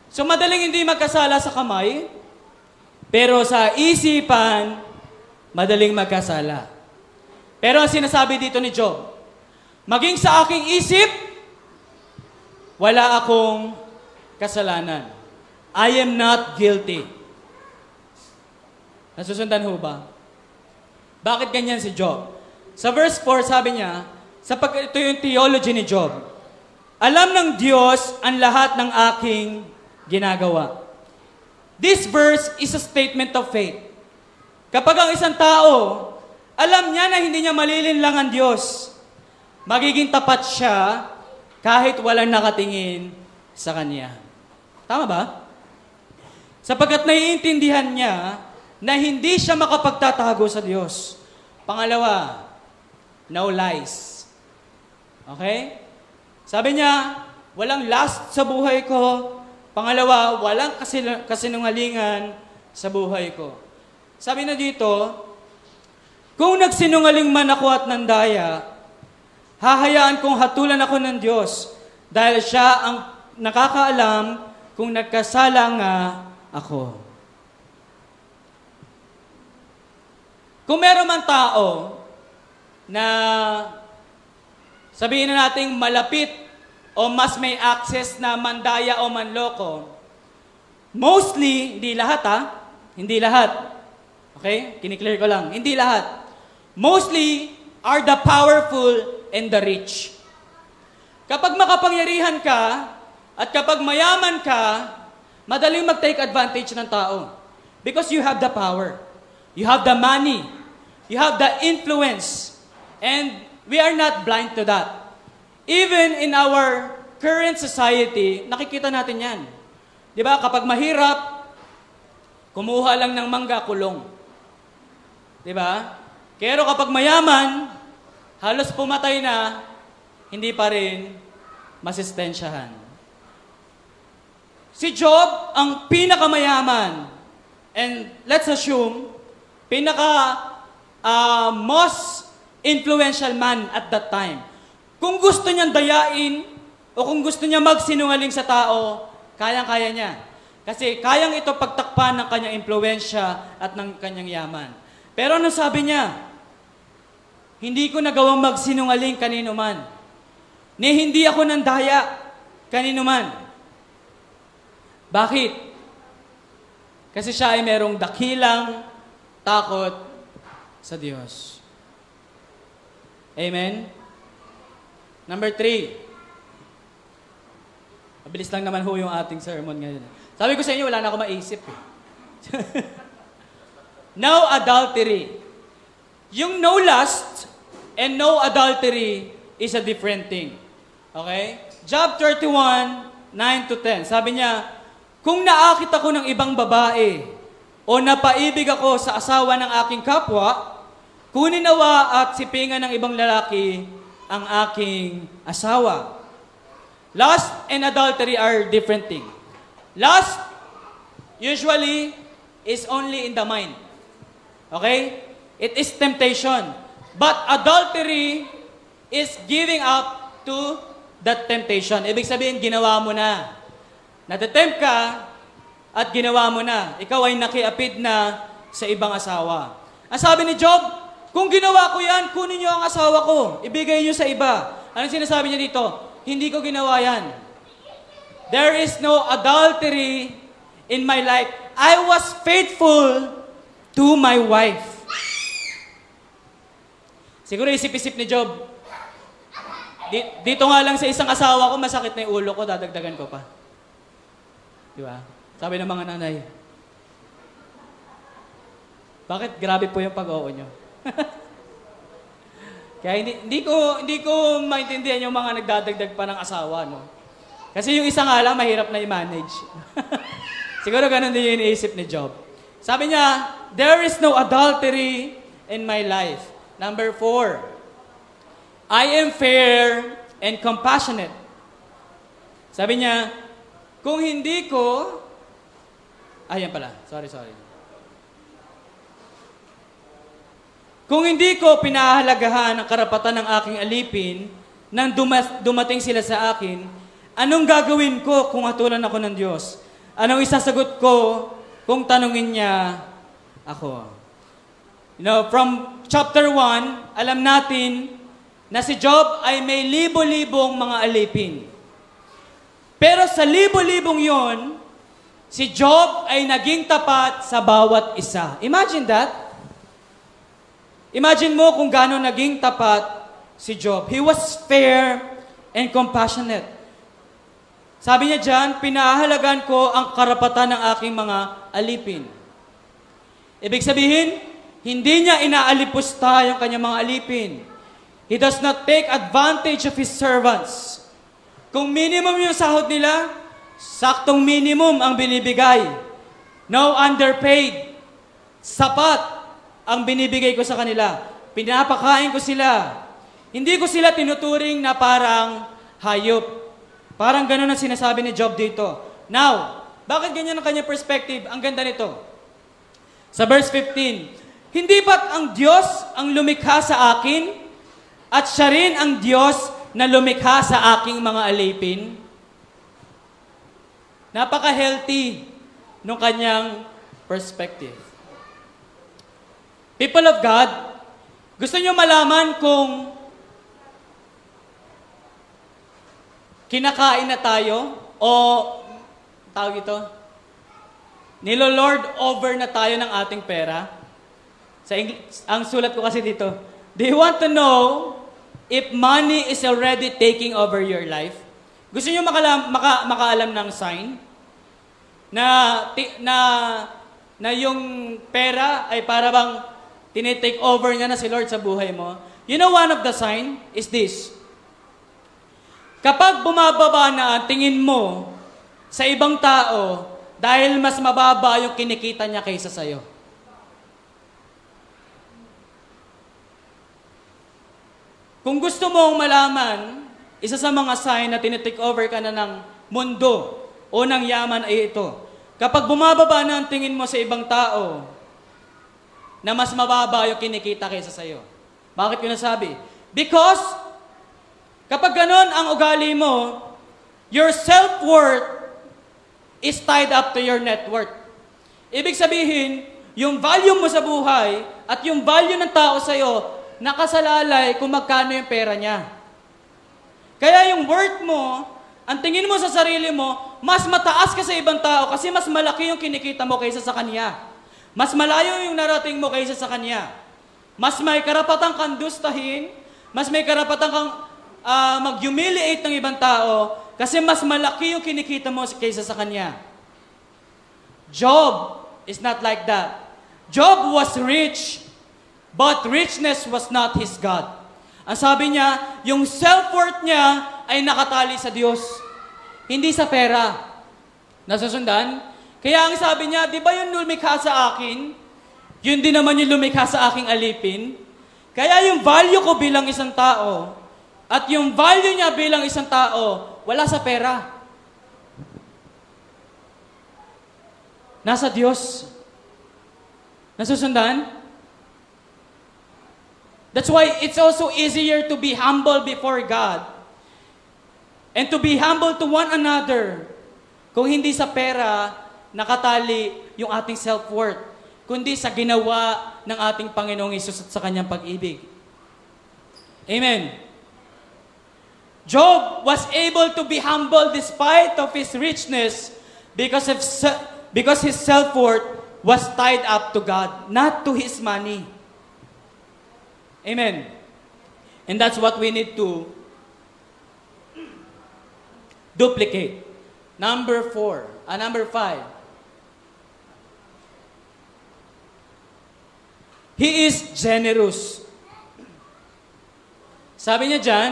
[0.10, 2.10] So madaling hindi magkasala sa kamay,
[3.14, 4.82] pero sa isipan,
[5.54, 6.68] madaling magkasala.
[7.62, 9.16] Pero ang sinasabi dito ni Job,
[9.88, 11.35] maging sa aking isip,
[12.76, 13.76] wala akong
[14.40, 15.12] kasalanan.
[15.76, 17.04] I am not guilty.
[19.16, 20.08] Nasusundan ho ba?
[21.24, 22.36] Bakit ganyan si Job?
[22.76, 24.04] Sa verse 4, sabi niya,
[24.44, 26.12] sa pag ito yung theology ni Job,
[27.00, 29.48] alam ng Diyos ang lahat ng aking
[30.08, 30.84] ginagawa.
[31.76, 33.80] This verse is a statement of faith.
[34.72, 36.06] Kapag ang isang tao
[36.56, 38.96] Alam niya na hindi niya malilinlang ang Diyos.
[39.68, 41.10] Magiging tapat siya
[41.66, 43.10] kahit walang nakatingin
[43.58, 44.14] sa Kanya.
[44.86, 45.22] Tama ba?
[46.62, 48.38] Sapagkat naiintindihan niya
[48.78, 51.18] na hindi siya makapagtatago sa Diyos.
[51.66, 52.46] Pangalawa,
[53.34, 54.30] no lies.
[55.26, 55.82] Okay?
[56.46, 57.26] Sabi niya,
[57.58, 59.34] walang last sa buhay ko.
[59.74, 62.38] Pangalawa, walang kasil- kasinungalingan
[62.78, 63.58] sa buhay ko.
[64.22, 65.18] Sabi na dito,
[66.38, 68.75] kung nagsinungaling man ako at nandaya,
[69.60, 71.72] hahayaan kong hatulan ako ng Diyos
[72.12, 72.96] dahil siya ang
[73.40, 74.40] nakakaalam
[74.76, 75.94] kung nagkasala nga
[76.52, 76.96] ako.
[80.66, 82.02] Kung meron man tao
[82.90, 83.06] na
[84.90, 86.32] sabihin na nating malapit
[86.98, 89.94] o mas may access na mandaya o manloko,
[90.96, 92.38] mostly, hindi lahat ha,
[92.98, 93.52] hindi lahat.
[94.40, 94.80] Okay?
[94.80, 95.52] Kiniklear ko lang.
[95.52, 96.28] Hindi lahat.
[96.76, 100.16] Mostly are the powerful and the rich.
[101.28, 102.96] Kapag makapangyarihan ka
[103.36, 104.96] at kapag mayaman ka,
[105.44, 107.36] madaling mag-take advantage ng tao.
[107.84, 108.96] Because you have the power.
[109.54, 110.48] You have the money.
[111.12, 112.56] You have the influence.
[113.04, 115.14] And we are not blind to that.
[115.68, 119.40] Even in our current society, nakikita natin yan.
[120.16, 120.40] Di ba?
[120.40, 121.50] Kapag mahirap,
[122.56, 124.06] kumuha lang ng mangga, kulong.
[125.46, 126.00] Di ba?
[126.42, 127.70] Pero kapag mayaman,
[128.46, 129.66] halos pumatay na,
[130.30, 131.18] hindi pa rin
[131.82, 132.70] masistensyahan.
[134.70, 137.10] Si Job ang pinakamayaman.
[137.76, 139.10] And let's assume,
[139.66, 140.38] pinaka
[141.02, 142.30] uh, most
[142.62, 144.46] influential man at that time.
[145.02, 146.46] Kung gusto niyang dayain
[146.96, 149.10] o kung gusto niya magsinungaling sa tao,
[149.42, 150.12] kayang-kaya niya.
[150.66, 154.70] Kasi kayang ito pagtakpan ng kanyang impluensya at ng kanyang yaman.
[155.14, 156.25] Pero ano sabi niya?
[157.64, 159.88] Hindi ko nagawang magsinungaling kanino man.
[160.76, 162.20] Ni hindi ako nandaya
[162.68, 163.32] kanino man.
[165.08, 165.52] Bakit?
[167.16, 168.84] Kasi siya ay merong dakilang
[169.40, 170.04] takot
[170.84, 171.64] sa Diyos.
[173.40, 173.88] Amen?
[175.24, 175.96] Number three.
[178.28, 180.04] Mabilis lang naman ho yung ating sermon ngayon.
[180.36, 181.62] Sabi ko sa inyo, wala na ako maisip.
[181.64, 181.80] Eh.
[184.24, 185.45] no adultery.
[186.34, 187.50] Yung no lust
[187.98, 190.56] and no adultery is a different thing.
[191.16, 191.60] Okay?
[191.86, 194.08] Job 31, 9 to 10.
[194.08, 194.66] Sabi niya,
[195.26, 197.26] kung naakit ako ng ibang babae
[197.86, 200.82] o napaibig ako sa asawa ng aking kapwa,
[201.34, 203.86] kunin nawa at sipingan ng ibang lalaki
[204.30, 206.22] ang aking asawa.
[207.16, 209.26] Lust and adultery are different things.
[209.96, 210.36] Lust
[211.40, 212.12] usually
[212.68, 213.74] is only in the mind.
[214.70, 215.25] Okay?
[215.56, 216.76] It is temptation.
[217.16, 218.44] But adultery
[219.08, 220.80] is giving up to
[221.24, 222.04] that temptation.
[222.04, 223.56] Ibig sabihin, ginawa mo na.
[224.28, 224.98] Natatempt ka
[225.96, 227.00] at ginawa mo na.
[227.00, 229.80] Ikaw ay nakiapid na sa ibang asawa.
[230.12, 230.84] Ang sabi ni Job,
[231.32, 233.40] kung ginawa ko yan, kunin niyo ang asawa ko.
[233.64, 234.76] Ibigay niyo sa iba.
[234.96, 235.84] Anong sinasabi niya dito?
[236.24, 237.32] Hindi ko ginawa yan.
[238.52, 240.32] There is no adultery
[240.88, 241.50] in my life.
[241.76, 243.36] I was faithful
[244.00, 244.95] to my wife.
[247.46, 248.50] Siguro isip-isip ni Job,
[250.42, 253.46] dito nga lang sa isang asawa ko, masakit na yung ulo ko, dadagdagan ko pa.
[254.98, 255.22] Di ba?
[255.62, 256.42] Sabi ng mga nanay,
[259.30, 260.68] bakit grabe po yung pag-oo nyo?
[263.06, 267.06] Kaya hindi, hindi ko hindi ko maintindihan yung mga nagdadagdag pa ng asawa, no.
[267.76, 269.54] Kasi yung isa nga lang mahirap na i-manage.
[270.86, 272.34] Siguro ganun din yung iniisip ni Job.
[272.82, 275.38] Sabi niya, there is no adultery
[275.70, 276.55] in my life.
[276.76, 277.64] Number four,
[278.92, 281.32] I am fair and compassionate.
[282.76, 283.32] Sabi niya,
[284.04, 285.18] kung hindi ko,
[286.52, 287.56] ayan pala, sorry, sorry.
[291.06, 294.38] Kung hindi ko pinahalagahan ang karapatan ng aking alipin
[294.90, 296.82] nang dumas, dumating sila sa akin,
[297.38, 299.80] anong gagawin ko kung hatulan ako ng Diyos?
[300.18, 301.50] Anong isasagot ko
[301.86, 303.00] kung tanungin niya
[303.64, 304.25] ako?
[305.16, 308.20] You know, from chapter 1, alam natin
[308.68, 311.64] na si Job ay may libo-libong mga alipin.
[313.00, 314.76] Pero sa libo-libong yon,
[315.48, 318.60] si Job ay naging tapat sa bawat isa.
[318.60, 319.32] Imagine that.
[321.16, 324.12] Imagine mo kung gaano naging tapat si Job.
[324.12, 325.24] He was fair
[325.72, 326.68] and compassionate.
[328.04, 331.38] Sabi niya dyan, pinahalagan ko ang karapatan ng aking mga
[331.72, 332.28] alipin.
[333.64, 334.55] Ibig sabihin,
[334.86, 337.52] Hindi niya inaalipusta yung kanyang mga alipin.
[338.30, 341.02] He does not take advantage of His servants.
[341.74, 343.34] Kung minimum yung sahod nila,
[343.82, 345.90] saktong minimum ang binibigay.
[346.70, 347.98] No underpaid.
[348.62, 349.22] Sapat
[349.90, 351.18] ang binibigay ko sa kanila.
[351.58, 353.02] Pinapakain ko sila.
[353.50, 355.66] Hindi ko sila tinuturing na parang
[356.06, 356.46] hayop.
[357.18, 359.02] Parang ganun ang sinasabi ni Job dito.
[359.34, 361.50] Now, bakit ganyan ang kanyang perspective?
[361.50, 362.22] Ang ganda nito.
[363.34, 364.45] Sa verse 15,
[364.76, 365.88] Hindi ba't ang Diyos
[366.20, 367.48] ang lumikha sa akin
[368.28, 372.20] at siya rin ang Diyos na lumikha sa aking mga alipin?
[374.36, 375.48] Napaka-healthy
[376.04, 376.84] ng kanyang
[377.24, 377.96] perspective.
[379.96, 380.68] People of God,
[381.56, 383.16] gusto niyo malaman kung
[386.68, 388.32] kinakain na tayo o
[389.56, 389.98] tawag ito,
[391.40, 393.95] nilo-lord over na tayo ng ating pera?
[394.86, 395.18] Sa Eng-
[395.50, 396.46] ang sulat ko kasi dito,
[396.94, 398.14] do you want to know
[398.70, 401.34] if money is already taking over your life?
[401.90, 404.08] Gusto niyo makalam, maka, makaalam ng sign?
[405.34, 405.46] Na,
[406.22, 406.38] na,
[407.42, 409.52] na yung pera ay para bang
[410.14, 412.16] tinitake over niya na si Lord sa buhay mo?
[412.46, 414.30] You know one of the sign is this.
[416.06, 418.30] Kapag bumababa na ang tingin mo
[418.94, 420.06] sa ibang tao
[420.38, 423.15] dahil mas mababa yung kinikita niya kaysa sa'yo.
[428.46, 430.06] Kung gusto mong malaman,
[430.38, 432.62] isa sa mga sign na tinitake over ka na ng
[432.94, 433.58] mundo
[433.90, 435.18] o ng yaman ay ito.
[435.58, 438.06] Kapag bumababa na ang tingin mo sa ibang tao
[439.42, 441.42] na mas mababa yung kinikita kaysa sa'yo.
[441.98, 442.78] Bakit ko nasabi?
[443.18, 443.62] Because
[444.94, 446.62] kapag ganon ang ugali mo,
[447.34, 448.46] your self-worth
[449.58, 451.10] is tied up to your net worth.
[451.90, 452.86] Ibig sabihin,
[453.18, 458.50] yung value mo sa buhay at yung value ng tao sa'yo, nakasalalay kung magkano yung
[458.50, 459.08] pera niya.
[460.40, 464.78] Kaya yung worth mo, ang tingin mo sa sarili mo, mas mataas ka sa ibang
[464.78, 467.34] tao kasi mas malaki yung kinikita mo kaysa sa kanya.
[467.98, 470.14] Mas malayo yung narating mo kaysa sa kanya.
[470.78, 472.70] Mas may karapatang kang dustahin,
[473.10, 474.10] mas may karapatang kang
[474.62, 479.58] ah, mag-humiliate ng ibang tao kasi mas malaki yung kinikita mo kaysa sa kanya.
[481.10, 483.02] Job is not like that.
[483.50, 484.85] Job was rich,
[485.56, 487.48] but richness was not his God.
[488.06, 491.82] Ang sabi niya, yung self-worth niya ay nakatali sa Diyos,
[492.70, 493.56] hindi sa pera.
[494.46, 495.34] Nasusundan?
[495.66, 498.14] Kaya ang sabi niya, di ba yung lumikha sa akin,
[498.86, 500.94] yun din naman yung lumikha sa aking alipin?
[501.58, 503.74] Kaya yung value ko bilang isang tao,
[504.30, 507.54] at yung value niya bilang isang tao, wala sa pera.
[511.26, 512.06] Nasa Diyos.
[513.58, 514.45] Nasusundan?
[516.76, 519.88] That's why it's also easier to be humble before God
[521.32, 523.32] and to be humble to one another
[523.96, 525.16] kung hindi sa pera
[525.56, 527.64] nakatali yung ating self-worth,
[528.04, 531.64] kundi sa ginawa ng ating Panginoong Isus at sa kanyang pag-ibig.
[533.08, 533.56] Amen.
[535.24, 539.16] Job was able to be humble despite of his richness
[539.56, 540.44] because of se-
[540.76, 544.95] because his self-worth was tied up to God, not to his money.
[546.66, 547.06] Amen.
[548.10, 549.30] And that's what we need to
[552.18, 552.82] duplicate.
[553.38, 555.22] Number four, uh, number five.
[559.76, 561.20] He is generous.
[563.36, 564.12] Sabi niya dyan,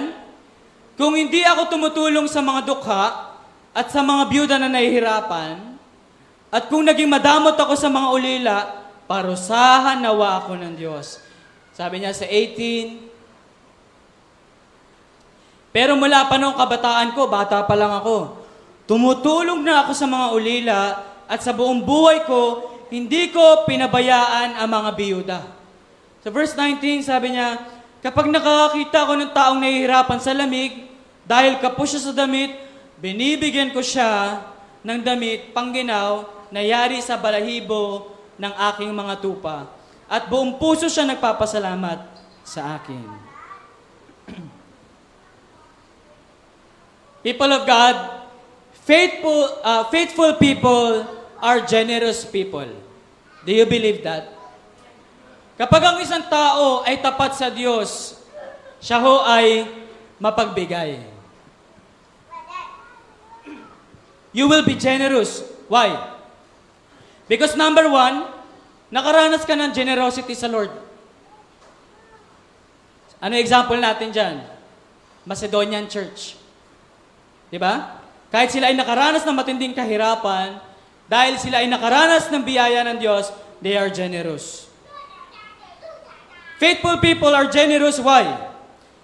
[0.99, 3.31] kung hindi ako tumutulong sa mga dukha
[3.71, 5.79] at sa mga byuda na nahihirapan,
[6.53, 8.55] at kung naging madamot ako sa mga ulila,
[9.09, 11.22] parusahan nawa ako ng Diyos.
[11.73, 13.09] Sabi niya sa 18,
[15.73, 18.45] Pero mula pa noong kabataan ko, bata pa lang ako,
[18.85, 20.81] tumutulong na ako sa mga ulila
[21.25, 25.39] at sa buong buhay ko, hindi ko pinabayaan ang mga biyuda.
[26.21, 27.57] Sa verse 19, sabi niya,
[28.05, 30.91] Kapag nakakakita ko ng taong nahihirapan sa lamig,
[31.25, 32.53] dahil kapos siya sa damit,
[33.01, 34.43] binibigyan ko siya
[34.85, 39.82] ng damit pangginaw na yari sa balahibo ng aking mga tupa.
[40.13, 42.05] At buong puso siya nagpapasalamat
[42.45, 43.01] sa akin.
[47.25, 47.95] People of God,
[48.85, 51.07] faithful, uh, faithful people
[51.41, 52.67] are generous people.
[53.41, 54.27] Do you believe that?
[55.55, 58.19] Kapag ang isang tao ay tapat sa Diyos,
[58.83, 59.65] siya ho ay
[60.19, 60.99] mapagbigay.
[64.35, 65.45] You will be generous.
[65.69, 65.93] Why?
[67.29, 68.32] Because number one,
[68.93, 70.69] nakaranas ka ng generosity sa Lord.
[73.17, 74.45] Ano example natin dyan?
[75.25, 76.37] Macedonian Church.
[77.49, 77.97] Di ba?
[78.29, 80.61] Kahit sila ay nakaranas ng matinding kahirapan,
[81.09, 83.33] dahil sila ay nakaranas ng biyaya ng Diyos,
[83.65, 84.69] they are generous.
[86.61, 87.97] Faithful people are generous.
[87.97, 88.29] Why?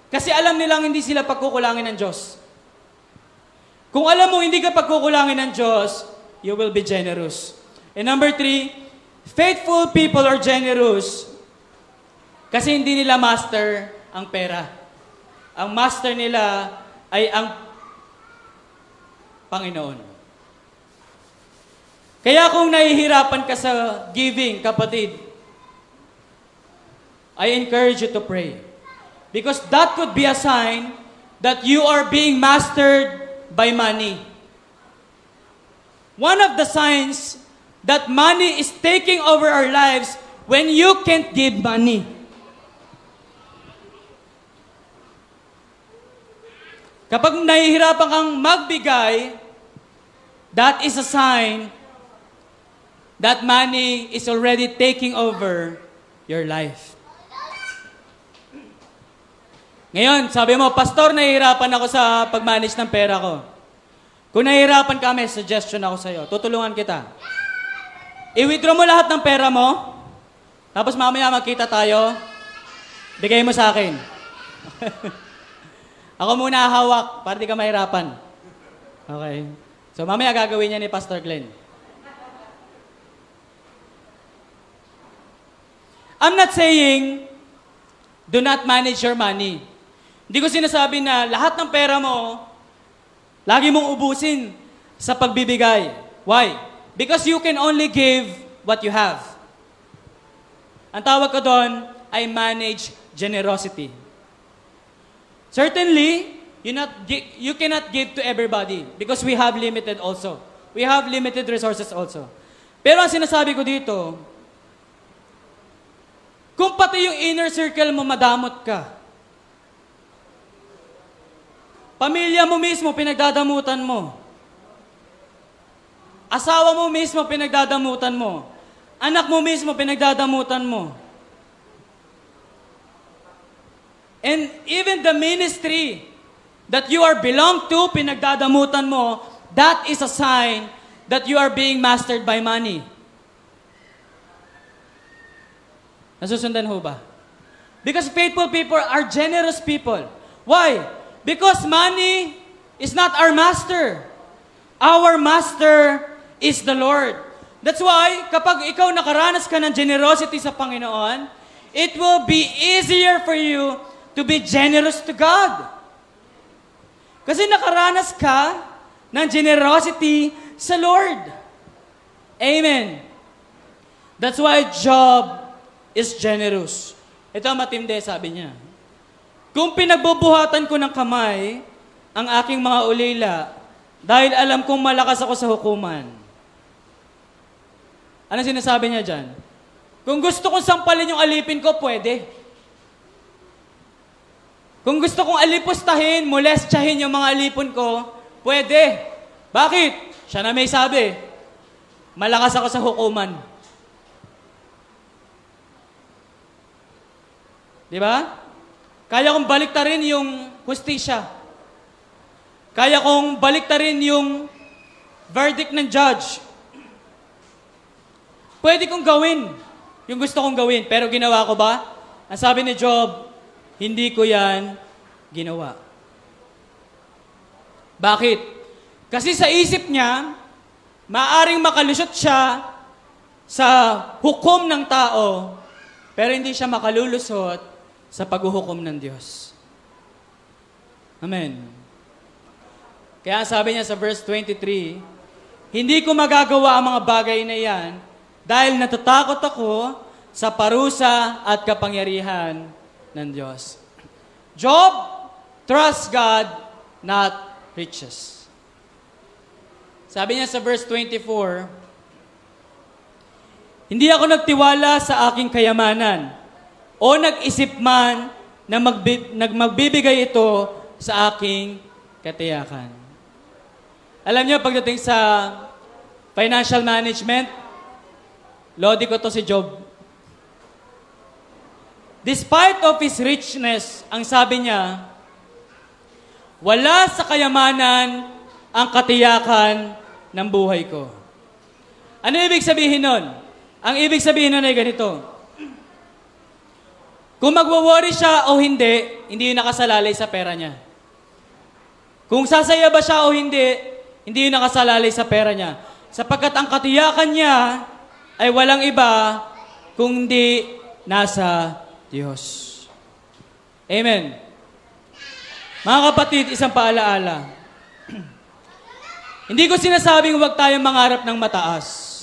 [0.10, 2.38] Kasi alam nilang hindi sila pagkukulangin ng Diyos.
[3.89, 6.06] Kung alam mo hindi ka pagkukulangin ng Diyos,
[6.45, 7.58] you will be generous.
[7.97, 8.88] And number three,
[9.39, 11.32] faithful people are generous
[12.52, 14.67] kasi hindi nila master ang pera.
[15.56, 16.75] Ang master nila
[17.08, 17.56] ay ang
[19.47, 19.95] Panginoon.
[22.19, 23.71] Kaya kung nahihirapan ka sa
[24.12, 25.15] giving, kapatid,
[27.39, 28.60] I encourage you to pray.
[29.32, 30.91] Because that could be a sign
[31.39, 33.23] that you are being mastered
[33.56, 34.19] by money.
[36.19, 37.39] One of the signs
[37.84, 40.15] that money is taking over our lives
[40.50, 42.04] when you can't give money.
[47.10, 49.34] Kapag nahihirapan kang magbigay,
[50.54, 51.74] that is a sign
[53.18, 55.82] that money is already taking over
[56.30, 56.94] your life.
[59.89, 63.42] Ngayon, sabi mo, Pastor, nahihirapan ako sa pag-manage ng pera ko.
[64.30, 66.30] Kung nahihirapan kami, suggestion ako sa iyo.
[66.30, 67.10] Tutulungan kita.
[68.38, 69.98] I-withdraw mo lahat ng pera mo,
[70.70, 72.13] tapos mamaya magkita tayo,
[73.18, 73.98] bigay mo sa akin.
[76.22, 78.13] ako muna hawak para di ka mahirapan.
[79.10, 79.50] Okay.
[79.98, 81.50] So mamaya gagawin niya ni Pastor Glenn.
[86.20, 87.26] I'm not saying
[88.28, 89.63] do not manage your money.
[90.30, 92.46] Hindi ko sinasabi na lahat ng pera mo,
[93.48, 94.54] lagi mong ubusin
[95.02, 95.89] sa pagbibigay.
[96.28, 96.54] Why?
[96.97, 98.30] Because you can only give
[98.63, 99.21] what you have.
[100.93, 103.93] Ang tawag ko doon ay manage generosity.
[105.54, 106.89] Certainly, you, not,
[107.38, 110.41] you cannot give to everybody because we have limited also.
[110.73, 112.30] We have limited resources also.
[112.86, 113.97] Pero ang sinasabi ko dito,
[116.54, 118.99] kung pati yung inner circle mo madamot ka,
[121.99, 124.15] Pamilya mo mismo, pinagdadamutan mo.
[126.30, 128.46] Asawa mo mismo, pinagdadamutan mo.
[129.02, 130.94] Anak mo mismo, pinagdadamutan mo.
[134.22, 136.06] And even the ministry
[136.70, 139.26] that you are belong to, pinagdadamutan mo,
[139.58, 140.70] that is a sign
[141.10, 142.86] that you are being mastered by money.
[146.22, 147.02] Nasusundan ho ba?
[147.82, 150.06] Because faithful people are generous people.
[150.44, 150.86] Why?
[151.24, 152.38] Because money
[152.78, 154.04] is not our master.
[154.80, 156.09] Our master
[156.39, 157.15] is the Lord.
[157.60, 161.28] That's why, kapag ikaw nakaranas ka ng generosity sa Panginoon,
[161.75, 163.75] it will be easier for you
[164.15, 165.67] to be generous to God.
[167.28, 168.63] Kasi nakaranas ka
[169.12, 171.19] ng generosity sa Lord.
[172.39, 173.04] Amen.
[174.15, 175.52] That's why Job
[175.91, 176.95] is generous.
[177.36, 178.56] Ito matindi, sabi niya.
[179.52, 181.60] Kung pinagbubuhatan ko ng kamay
[182.15, 183.36] ang aking mga ulila,
[183.99, 186.08] dahil alam kong malakas ako sa hukuman.
[188.30, 189.26] Ano sinasabi niya dyan?
[190.06, 192.24] Kung gusto kong sampalin yung alipin ko, pwede.
[194.86, 198.15] Kung gusto kong alipustahin, molestyahin yung mga alipon ko,
[198.46, 199.02] pwede.
[199.52, 199.92] Bakit?
[200.30, 201.13] Siya na may sabi,
[202.13, 203.34] malakas ako sa hukuman.
[207.89, 208.38] Di ba?
[209.10, 211.26] Kaya kong baliktarin yung hustisya.
[212.78, 214.46] Kaya kong baliktarin yung
[215.34, 216.38] verdict ng judge.
[218.60, 219.50] Pwede kong gawin
[220.10, 221.86] yung gusto kong gawin, pero ginawa ko ba?
[222.26, 223.30] Ang sabi ni Job,
[223.78, 224.74] hindi ko yan
[225.30, 225.78] ginawa.
[228.01, 228.41] Bakit?
[229.14, 230.34] Kasi sa isip niya,
[231.05, 232.74] maaring makalusot siya
[233.45, 233.68] sa
[234.26, 235.53] hukom ng tao,
[236.18, 237.62] pero hindi siya makalulusot
[238.10, 239.53] sa paghuhukom ng Diyos.
[241.22, 241.70] Amen.
[243.22, 244.97] Kaya sabi niya sa verse 23,
[245.70, 248.09] Hindi ko magagawa ang mga bagay na yan
[248.50, 250.02] dahil natatakot ako
[250.34, 252.66] sa parusa at kapangyarihan
[253.14, 253.78] ng Diyos.
[254.58, 255.06] Job,
[255.70, 256.50] trust God,
[257.06, 258.50] not riches.
[260.10, 261.70] Sabi niya sa verse 24,
[263.89, 266.34] Hindi ako nagtiwala sa aking kayamanan
[267.02, 268.30] o nag-isip man
[268.70, 270.70] na magbi- nagmagbibigay ito
[271.02, 271.82] sa aking
[272.22, 272.93] katiyakan.
[274.22, 275.18] Alam niyo, pagdating sa
[276.38, 277.50] financial management,
[278.80, 279.75] Lodi ko to si Job.
[282.23, 285.03] Despite of his richness, ang sabi niya,
[286.63, 288.32] wala sa kayamanan
[288.71, 289.99] ang katiyakan
[290.32, 291.11] ng buhay ko.
[292.23, 293.36] Ano ibig sabihin nun?
[293.84, 295.27] Ang ibig sabihin nun ay ganito.
[297.39, 300.75] Kung magwo-worry siya o hindi, hindi yun nakasalalay sa pera niya.
[302.27, 303.80] Kung sasaya ba siya o hindi,
[304.27, 305.80] hindi yun nakasalalay sa pera niya.
[306.11, 307.55] Sapagkat ang katiyakan niya
[308.40, 309.44] ay walang iba
[310.00, 311.76] kundi nasa
[312.08, 312.66] Diyos.
[313.92, 314.40] Amen.
[315.84, 317.52] Mga kapatid, isang paalaala.
[319.52, 322.16] Hindi ko sinasabing huwag tayong mangarap ng mataas.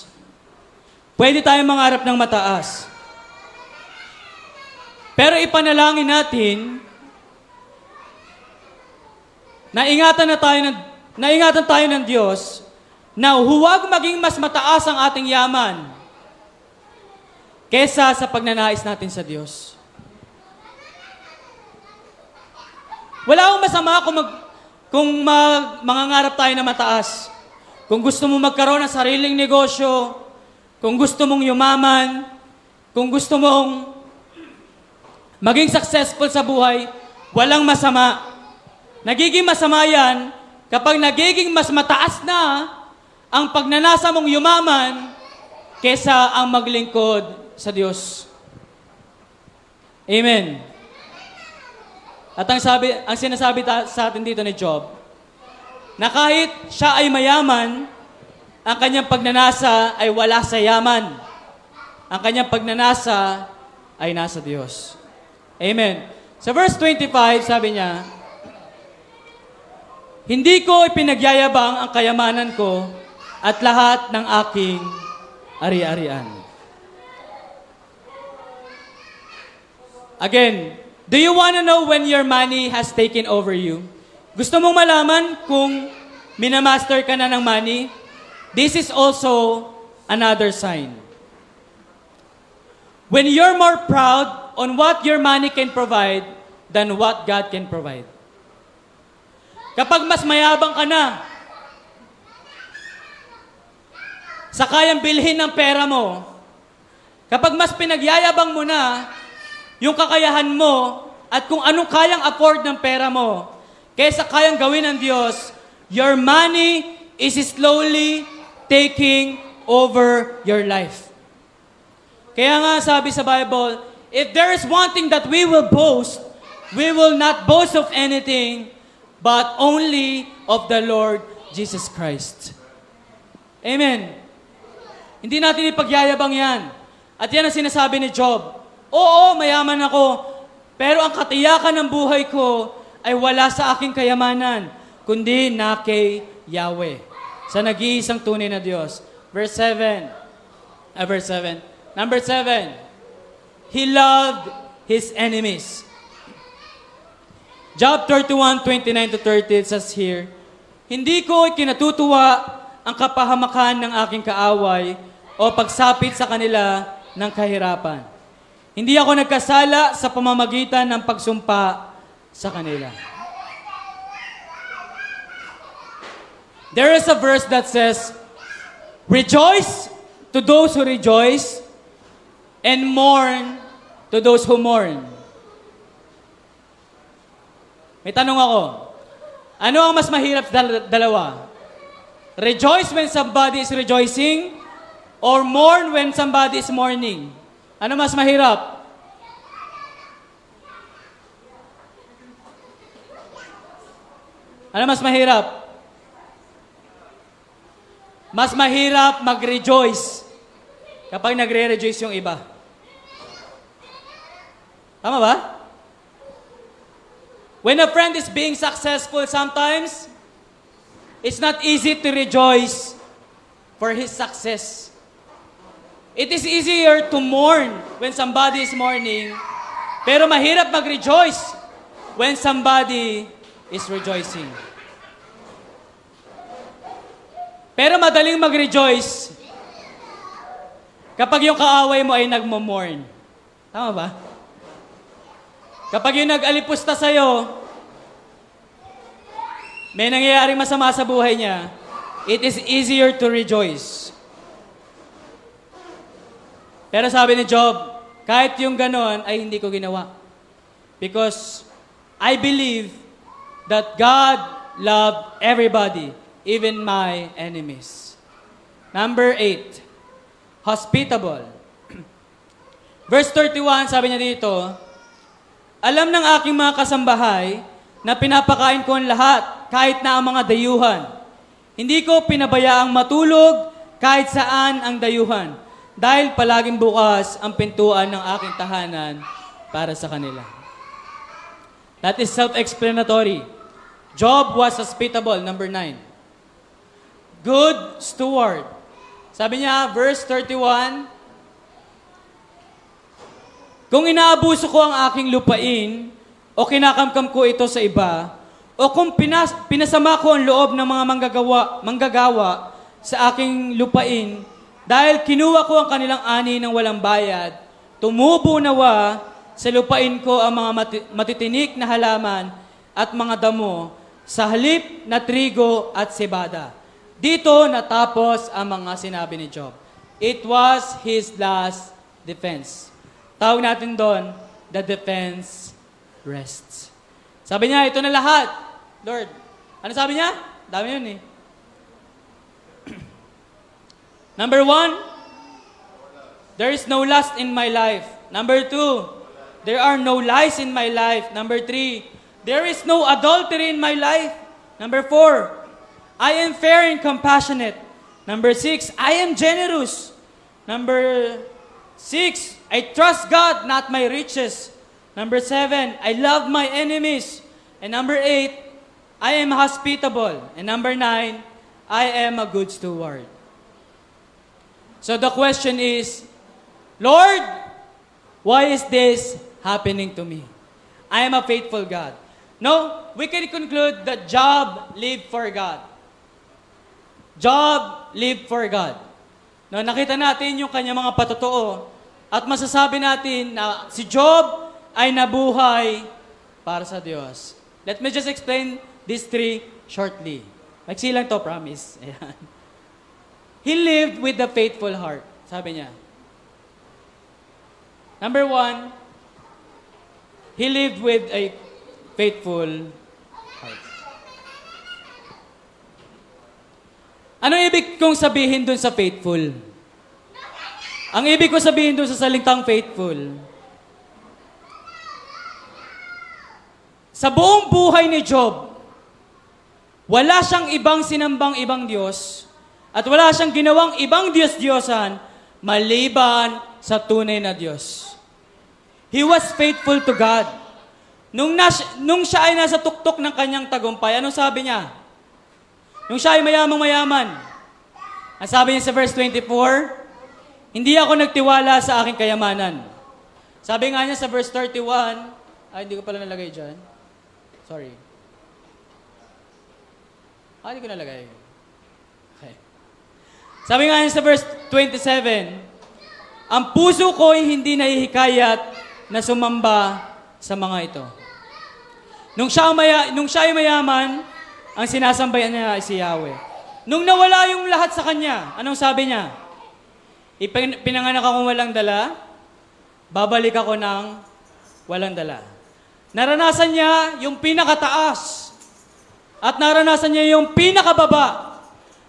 [1.20, 2.88] Pwede tayong mangarap ng mataas.
[5.16, 6.56] Pero ipanalangin natin
[9.72, 10.76] na ingatan na tayo ng,
[11.16, 12.64] na ingatan tayo ng Diyos
[13.16, 15.95] na huwag maging mas mataas ang ating yaman
[17.76, 19.76] kesa sa pagnanais natin sa Diyos.
[23.28, 24.30] Wala akong masama kung, mag,
[24.88, 27.28] kung mag, mangangarap tayo na mataas.
[27.84, 30.16] Kung gusto mo magkaroon ng sariling negosyo,
[30.80, 32.24] kung gusto mong yumaman,
[32.96, 33.92] kung gusto mong
[35.36, 36.88] maging successful sa buhay,
[37.36, 38.24] walang masama.
[39.04, 40.32] Nagiging masama yan
[40.72, 42.72] kapag nagiging mas mataas na
[43.28, 45.12] ang pagnanasa mong yumaman
[45.84, 48.28] kesa ang maglingkod sa Diyos.
[50.06, 50.62] Amen.
[52.36, 54.92] At ang, sabi, ang sinasabi ta- sa atin dito ni Job,
[55.96, 57.88] na kahit siya ay mayaman,
[58.60, 61.16] ang kanyang pagnanasa ay wala sa yaman.
[62.12, 63.48] Ang kanyang pagnanasa
[63.96, 65.00] ay nasa Diyos.
[65.56, 66.04] Amen.
[66.36, 67.08] Sa verse 25,
[67.48, 68.04] sabi niya,
[70.28, 72.90] Hindi ko ipinagyayabang ang kayamanan ko
[73.40, 74.82] at lahat ng aking
[75.62, 76.35] ari-arian.
[80.16, 83.86] Again, Do you want to know when your money has taken over you?
[84.34, 85.86] Gusto mong malaman kung
[86.34, 87.86] minamaster ka na ng money?
[88.50, 89.70] This is also
[90.10, 90.98] another sign.
[93.06, 96.26] When you're more proud on what your money can provide
[96.66, 98.02] than what God can provide.
[99.78, 101.22] Kapag mas mayabang ka na
[104.50, 106.26] sa kayang bilhin ng pera mo,
[107.30, 109.06] kapag mas pinagyayabang mo na
[109.82, 113.52] yung kakayahan mo at kung anong kayang afford ng pera mo,
[113.98, 115.52] kaysa kayang gawin ng Diyos,
[115.92, 118.24] your money is slowly
[118.68, 121.10] taking over your life.
[122.36, 123.80] Kaya nga sabi sa Bible,
[124.12, 126.20] if there is one thing that we will boast,
[126.76, 128.68] we will not boast of anything,
[129.24, 131.24] but only of the Lord
[131.56, 132.52] Jesus Christ.
[133.64, 134.14] Amen.
[135.24, 136.60] Hindi natin ipagyayabang yan.
[137.16, 138.65] At yan ang sinasabi ni Job.
[138.92, 140.36] Oo, mayaman ako,
[140.76, 144.70] pero ang katiyakan ng buhay ko ay wala sa aking kayamanan,
[145.08, 147.00] kundi na kay Yahweh.
[147.50, 149.02] Sa nag-iisang tunay na Diyos.
[149.30, 150.10] Verse 7.
[150.96, 151.62] Uh, verse 7.
[151.94, 152.74] Number 7.
[153.70, 154.50] He loved
[154.90, 155.86] his enemies.
[157.76, 160.24] Job 31, 29 to 30, it says here,
[160.88, 162.40] Hindi ko ikinatutuwa
[162.86, 164.94] ang kapahamakan ng aking kaaway
[165.36, 168.15] o pagsapit sa kanila ng kahirapan.
[168.76, 171.96] Hindi ako nagkasala sa pamamagitan ng pagsumpa
[172.28, 172.92] sa kanila.
[176.76, 178.12] There is a verse that says,
[179.08, 179.88] Rejoice
[180.36, 181.64] to those who rejoice
[182.60, 183.56] and mourn
[184.12, 185.00] to those who mourn.
[188.04, 188.62] May tanong ako,
[189.56, 191.48] ano ang mas mahirap dal- dalawa?
[192.36, 194.60] Rejoice when somebody is rejoicing
[195.24, 197.32] or mourn when somebody is mourning?
[197.76, 198.76] Ano mas mahirap?
[204.72, 205.44] Ano mas mahirap?
[208.32, 210.24] Mas mahirap mag-rejoice
[211.08, 212.40] kapag nagre-rejoice yung iba.
[215.00, 215.34] Tama ba?
[217.60, 220.08] When a friend is being successful sometimes,
[221.22, 222.96] it's not easy to rejoice
[223.80, 224.92] for his success.
[226.16, 229.36] It is easier to mourn when somebody is mourning,
[230.08, 231.52] pero mahirap mag-rejoice
[232.16, 233.28] when somebody
[233.68, 234.48] is rejoicing.
[237.76, 239.36] Pero madaling mag-rejoice
[241.20, 243.04] kapag yung kaaway mo ay nagmo-mourn.
[243.68, 244.08] Tama ba?
[245.92, 247.60] Kapag yung nag-alipusta sa'yo,
[249.92, 251.68] may nangyayaring masama sa buhay niya,
[252.24, 254.05] it is easier to rejoice.
[256.96, 260.16] Pero sabi ni Job, kahit yung ganon ay hindi ko ginawa.
[260.96, 261.68] Because
[262.16, 262.88] I believe
[263.68, 264.40] that God
[264.80, 266.16] loved everybody,
[266.48, 268.16] even my enemies.
[268.96, 269.84] Number eight,
[270.64, 271.44] hospitable.
[273.12, 274.72] Verse 31, sabi niya dito,
[275.84, 277.60] Alam ng aking mga kasambahay
[278.00, 281.12] na pinapakain ko ang lahat, kahit na ang mga dayuhan.
[281.76, 283.68] Hindi ko pinabayaang matulog
[284.00, 285.65] kahit saan ang dayuhan,
[285.96, 289.14] dahil palaging bukas ang pintuan ng aking tahanan
[289.72, 290.44] para sa kanila.
[292.04, 293.40] That is self-explanatory.
[294.12, 295.96] Job was hospitable, number 9.
[297.40, 298.68] Good steward.
[299.32, 301.08] Sabi niya, verse 31,
[303.92, 306.12] kung inaabuso ko ang aking lupain,
[306.56, 308.36] o kinakamkam ko ito sa iba,
[308.76, 314.44] o kung pinas, pinasama ko ang loob ng mga manggagawa, manggagawa sa aking lupain,
[314.86, 317.58] dahil kinuha ko ang kanilang ani ng walang bayad,
[317.98, 319.18] tumubo nawa
[319.58, 322.54] sa lupain ko ang mga mati- matitinik na halaman
[322.94, 323.90] at mga damo
[324.22, 326.70] sa halip na trigo at sebada.
[327.18, 329.74] Dito natapos ang mga sinabi ni Job.
[330.22, 331.90] It was his last
[332.22, 332.88] defense.
[333.36, 334.32] Tawag natin doon,
[334.70, 335.74] the defense
[336.22, 336.94] rests.
[337.42, 338.48] Sabi niya, ito na lahat.
[339.02, 339.28] Lord,
[339.82, 340.30] ano sabi niya?
[340.66, 341.18] Dami yun eh.
[344.36, 344.96] Number one,
[346.56, 348.04] there is no lust in my life.
[348.30, 349.08] Number two,
[349.64, 351.32] there are no lies in my life.
[351.34, 352.06] Number three,
[352.44, 354.32] there is no adultery in my life.
[354.78, 355.66] Number four,
[356.20, 357.76] I am fair and compassionate.
[358.26, 360.12] Number six, I am generous.
[360.66, 361.38] Number
[361.96, 364.72] six, I trust God, not my riches.
[365.16, 367.42] Number seven, I love my enemies.
[367.80, 368.52] And number eight,
[369.20, 370.42] I am hospitable.
[370.56, 371.42] And number nine,
[371.88, 373.24] I am a good steward.
[375.06, 376.26] So the question is,
[376.98, 377.38] Lord,
[378.42, 380.42] why is this happening to me?
[381.06, 382.10] I am a faithful God.
[382.58, 385.78] No, we can conclude that Job lived for God.
[387.38, 388.98] Job lived for God.
[389.70, 391.86] No, nakita natin yung kanyang mga patotoo
[392.26, 396.02] at masasabi natin na si Job ay nabuhay
[396.66, 397.54] para sa Diyos.
[397.86, 400.42] Let me just explain these three shortly.
[400.82, 401.94] Maiksi to, promise.
[402.02, 402.55] Ayan.
[403.66, 405.26] He lived with a faithful heart.
[405.50, 405.90] Sabi niya.
[408.22, 408.94] Number one,
[410.54, 411.50] he lived with a
[412.14, 412.94] faithful
[413.58, 413.82] heart.
[417.42, 419.50] Ano ibig kong sabihin dun sa faithful?
[421.10, 423.34] Ang ibig ko sabihin dun sa salitang faithful,
[427.10, 428.78] sa buong buhay ni Job,
[430.06, 432.45] wala siyang ibang sinambang ibang Diyos
[432.96, 435.20] at wala siyang ginawang ibang Diyos-Diyosan
[435.60, 438.16] maliban sa tunay na Diyos.
[439.12, 440.48] He was faithful to God.
[441.28, 444.88] Nung, nas, nung siya ay nasa tuktok ng kanyang tagumpay, anong sabi niya?
[446.08, 447.36] Nung siya ay mayamang mayaman,
[448.40, 449.44] ang sabi niya sa verse 24,
[450.72, 452.80] hindi ako nagtiwala sa aking kayamanan.
[453.60, 456.80] Sabi nga niya sa verse 31, ay hindi ko pala nalagay dyan.
[457.68, 457.92] Sorry.
[460.64, 461.45] Ah, hindi ko nalagay.
[463.66, 465.50] Sabi nga sa verse 27,
[466.46, 468.60] ang puso ko ay hindi nahihikayat
[469.10, 470.06] na sumamba
[470.38, 471.04] sa mga ito.
[472.38, 474.22] Nung siya, maya, nung siya ay mayaman,
[474.78, 476.36] ang sinasambayan niya ay si Yahweh.
[476.86, 479.34] Nung nawala yung lahat sa kanya, anong sabi niya?
[480.38, 482.14] Ipin- pinanganak akong walang dala,
[483.10, 484.02] babalik ako ng
[484.86, 485.42] walang dala.
[486.14, 488.52] Naranasan niya yung pinakataas
[489.42, 491.45] at naranasan niya yung pinakababa.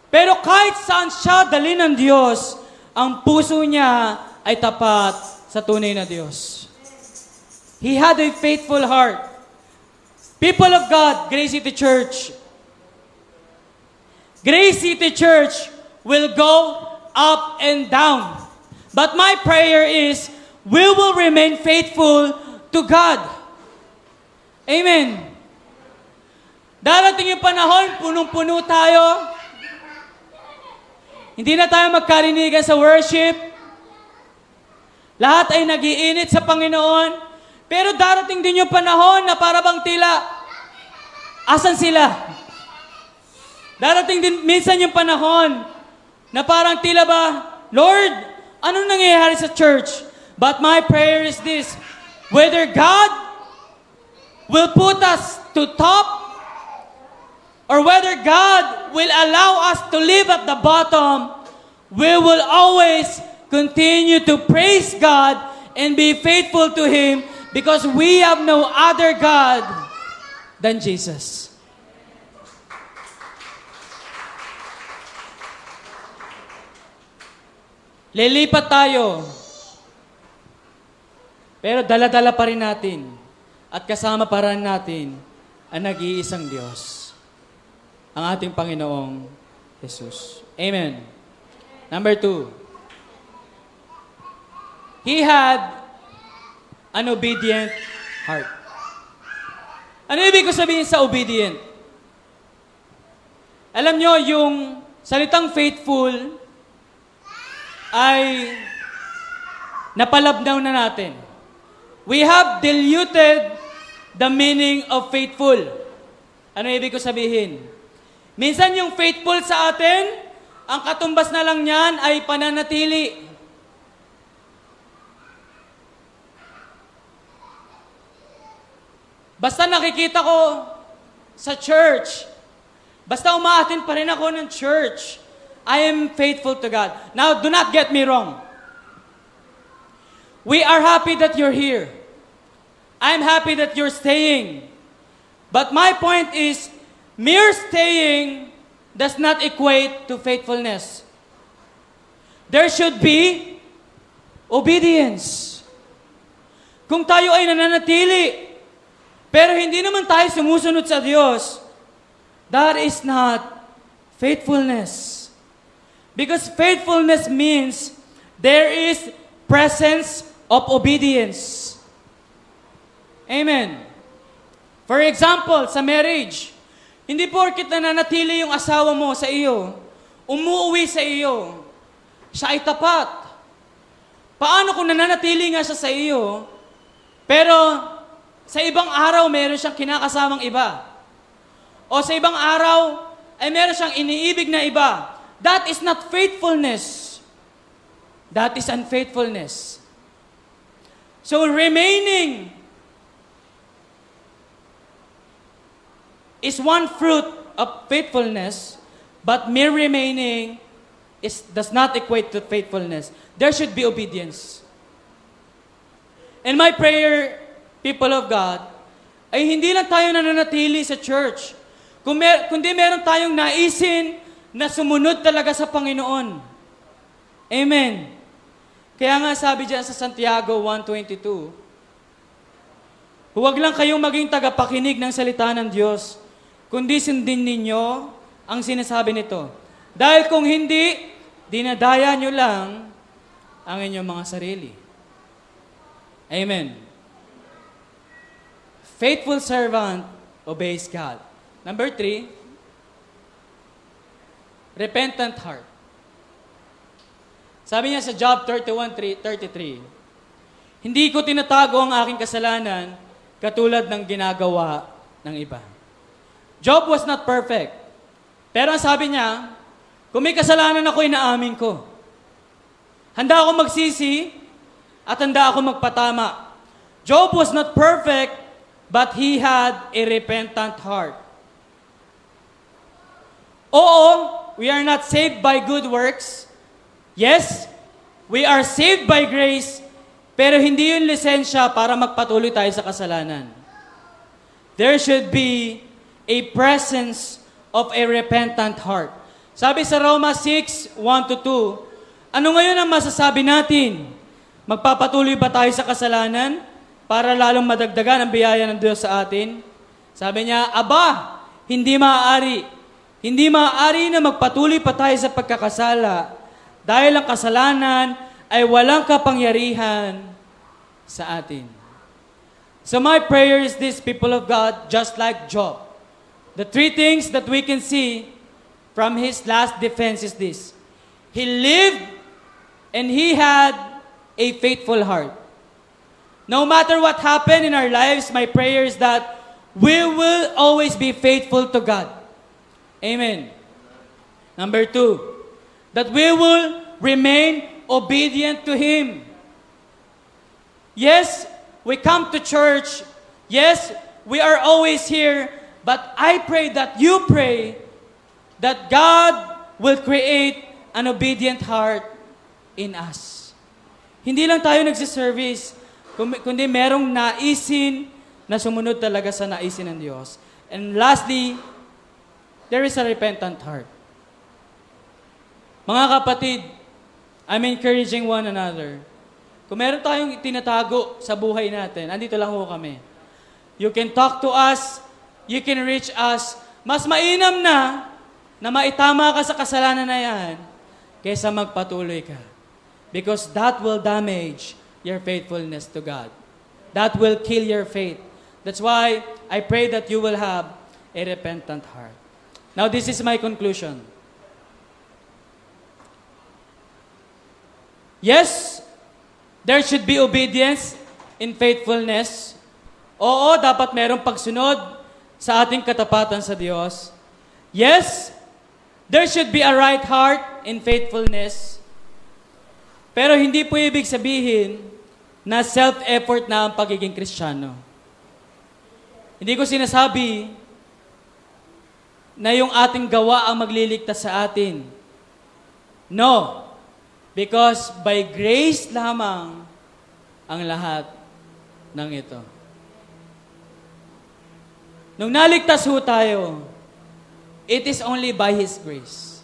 [0.08, 2.56] Pero kahit saan siya dali ng Diyos,
[2.96, 5.14] ang puso niya ay tapat
[5.52, 6.68] sa tunay na Diyos.
[7.84, 9.22] He had a faithful heart.
[10.40, 12.32] People of God, Grace City Church,
[14.42, 15.70] Grace City Church
[16.06, 18.38] will go up and down.
[18.94, 20.30] But my prayer is,
[20.64, 22.34] we will remain faithful
[22.72, 23.20] to God.
[24.66, 25.36] Amen.
[26.82, 29.37] Darating yung panahon, punong-puno tayo.
[31.38, 33.38] Hindi na tayo magkarinigan sa worship.
[35.22, 37.14] Lahat ay nagiinit sa Panginoon.
[37.70, 40.14] Pero darating din yung panahon na para bang tila,
[41.46, 42.10] asan sila?
[43.78, 45.62] Darating din minsan yung panahon
[46.34, 47.24] na parang tila ba,
[47.70, 48.14] Lord,
[48.66, 50.10] anong nangyayari sa church?
[50.42, 51.78] But my prayer is this,
[52.34, 53.10] whether God
[54.50, 56.17] will put us to top
[57.68, 61.36] or whether God will allow us to live at the bottom,
[61.92, 63.20] we will always
[63.52, 65.36] continue to praise God
[65.76, 69.64] and be faithful to Him because we have no other God
[70.60, 71.48] than Jesus.
[78.18, 79.22] Lilipat tayo.
[81.62, 83.06] Pero dala-dala pa rin natin
[83.70, 85.14] at kasama pa rin natin
[85.70, 87.07] ang nag-iisang Diyos,
[88.18, 89.30] ang ating Panginoong
[89.78, 90.42] Jesus.
[90.58, 91.06] Amen.
[91.94, 92.50] Number two,
[95.06, 95.86] He had
[96.92, 97.70] an obedient
[98.26, 98.50] heart.
[100.10, 101.62] Ano ibig ko sabihin sa obedient?
[103.72, 104.54] Alam nyo, yung
[105.06, 106.12] salitang faithful
[107.94, 108.52] ay
[109.94, 111.14] napalabnaw na natin.
[112.10, 113.54] We have diluted
[114.18, 115.70] the meaning of faithful.
[116.58, 117.77] Ano ibig ko sabihin?
[118.38, 120.30] Minsan yung faithful sa atin,
[120.70, 123.26] ang katumbas na lang niyan ay pananatili.
[129.42, 130.66] Basta nakikita ko
[131.38, 132.26] sa church,
[133.06, 135.22] basta umaatin pa rin ako ng church,
[135.68, 136.94] I am faithful to God.
[137.14, 138.42] Now, do not get me wrong.
[140.48, 141.92] We are happy that you're here.
[143.04, 144.64] I'm happy that you're staying.
[145.52, 146.72] But my point is,
[147.18, 148.54] mere staying
[148.96, 151.04] does not equate to faithfulness.
[152.50, 153.60] There should be
[154.50, 155.60] obedience.
[156.88, 158.56] Kung tayo ay nananatili,
[159.28, 161.60] pero hindi naman tayo sumusunod sa Diyos,
[162.48, 163.44] that is not
[164.16, 165.28] faithfulness.
[166.16, 167.94] Because faithfulness means
[168.40, 169.12] there is
[169.46, 171.76] presence of obedience.
[173.30, 173.84] Amen.
[174.88, 176.56] For example, sa marriage,
[177.08, 179.72] hindi porkit nananatili yung asawa mo sa iyo,
[180.28, 181.64] umuwi sa iyo,
[182.36, 183.08] siya ay tapat.
[184.36, 186.44] Paano kung nananatili nga siya sa iyo,
[187.24, 187.56] pero
[188.44, 190.84] sa ibang araw meron siyang kinakasamang iba?
[191.88, 193.08] O sa ibang araw
[193.40, 195.16] ay meron siyang iniibig na iba?
[195.40, 197.18] That is not faithfulness.
[198.36, 199.80] That is unfaithfulness.
[201.24, 202.52] So remaining
[206.48, 207.28] is one fruit
[207.60, 208.80] of faithfulness,
[209.22, 210.58] but mere remaining
[211.20, 213.12] is, does not equate to faithfulness.
[213.36, 214.64] There should be obedience.
[216.48, 217.44] And my prayer,
[217.84, 218.64] people of God,
[219.28, 221.52] ay hindi lang tayo nananatili sa church,
[222.08, 222.16] kung
[222.48, 224.24] kundi meron tayong naisin
[224.56, 226.40] na sumunod talaga sa Panginoon.
[227.52, 228.16] Amen.
[228.96, 231.68] Kaya nga sabi diyan sa Santiago 1.22,
[233.38, 236.18] Huwag lang kayong maging tagapakinig ng salita ng Diyos,
[236.68, 237.84] kundi sundin ninyo
[238.48, 239.52] ang sinasabi nito.
[239.98, 241.12] Dahil kung hindi,
[241.48, 242.68] dinadaya nyo lang
[243.68, 244.72] ang inyong mga sarili.
[246.28, 246.76] Amen.
[248.98, 250.08] Faithful servant
[250.48, 251.20] obeys God.
[251.68, 252.32] Number three,
[254.80, 255.66] repentant heart.
[257.68, 259.84] Sabi niya sa Job 31:33,
[260.88, 262.96] Hindi ko tinatago ang aking kasalanan
[263.44, 264.88] katulad ng ginagawa
[265.26, 265.60] ng iba.
[266.62, 267.74] Job was not perfect.
[268.54, 269.54] Pero ang sabi niya,
[270.10, 271.86] kung may kasalanan ako, inaamin ko.
[273.14, 274.34] Handa ako magsisi
[275.06, 276.54] at handa ako magpatama.
[277.08, 278.36] Job was not perfect,
[278.92, 281.16] but he had a repentant heart.
[283.72, 284.08] Oo,
[284.60, 286.52] we are not saved by good works.
[287.16, 287.66] Yes,
[288.28, 289.80] we are saved by grace,
[290.36, 293.50] pero hindi yun lisensya para magpatuloy tayo sa kasalanan.
[294.78, 295.82] There should be
[296.28, 297.40] a presence
[297.72, 299.10] of a repentant heart.
[299.58, 304.12] Sabi sa Roma 6, 1 to 2, ano ngayon ang masasabi natin?
[304.68, 306.62] Magpapatuloy ba tayo sa kasalanan
[307.08, 309.64] para lalong madagdagan ang biyaya ng Diyos sa atin?
[310.12, 312.68] Sabi niya, Aba, hindi maaari.
[313.24, 316.36] Hindi maaari na magpatuloy pa tayo sa pagkakasala
[316.84, 318.08] dahil ang kasalanan
[318.52, 320.22] ay walang kapangyarihan
[321.08, 321.66] sa atin.
[322.84, 325.87] So my prayer is this, people of God, just like Job.
[326.58, 328.34] The three things that we can see
[328.96, 330.74] from his last defense is this.
[331.32, 332.02] He lived
[332.92, 333.78] and he had
[334.36, 335.34] a faithful heart.
[336.48, 339.38] No matter what happened in our lives, my prayer is that
[339.76, 342.10] we will always be faithful to God.
[343.04, 343.52] Amen.
[344.58, 345.46] Number two,
[345.94, 349.22] that we will remain obedient to Him.
[350.96, 351.46] Yes,
[351.84, 353.04] we come to church.
[353.48, 353.94] Yes,
[354.26, 355.52] we are always here.
[355.88, 357.80] But I pray that you pray
[358.60, 362.04] that God will create an obedient heart
[362.76, 363.56] in us.
[364.20, 365.72] Hindi lang tayo nagsiservice,
[366.20, 368.12] kundi merong naisin
[368.52, 370.36] na sumunod talaga sa naisin ng Diyos.
[370.68, 371.56] And lastly,
[372.68, 373.88] there is a repentant heart.
[375.88, 376.60] Mga kapatid,
[377.48, 379.00] I'm encouraging one another.
[379.72, 383.00] Kung meron tayong tinatago sa buhay natin, andito lang ho kami.
[383.80, 385.00] You can talk to us,
[385.48, 386.60] you can reach us.
[386.84, 388.12] Mas mainam na
[388.60, 390.56] na maitama ka sa kasalanan na yan
[391.24, 392.40] kaysa magpatuloy ka.
[393.10, 396.28] Because that will damage your faithfulness to God.
[396.92, 398.20] That will kill your faith.
[398.68, 400.76] That's why I pray that you will have
[401.16, 402.12] a repentant heart.
[402.76, 404.04] Now, this is my conclusion.
[408.20, 408.82] Yes,
[409.64, 410.98] there should be obedience
[411.40, 412.58] in faithfulness.
[413.18, 414.97] Oo, dapat merong pagsunod
[415.38, 417.14] sa ating katapatan sa Diyos.
[417.70, 418.34] Yes,
[419.06, 421.78] there should be a right heart in faithfulness.
[423.18, 424.82] Pero hindi po ibig sabihin
[425.42, 427.74] na self-effort na ang pagiging Kristiyano.
[429.38, 430.50] Hindi ko sinasabi
[432.38, 434.86] na yung ating gawa ang magliligtas sa atin.
[436.10, 436.66] No.
[437.38, 439.66] Because by grace lamang
[440.50, 441.06] ang lahat
[441.94, 442.57] ng ito.
[445.18, 446.62] Nung naligtas ho tayo,
[447.66, 449.42] it is only by His grace.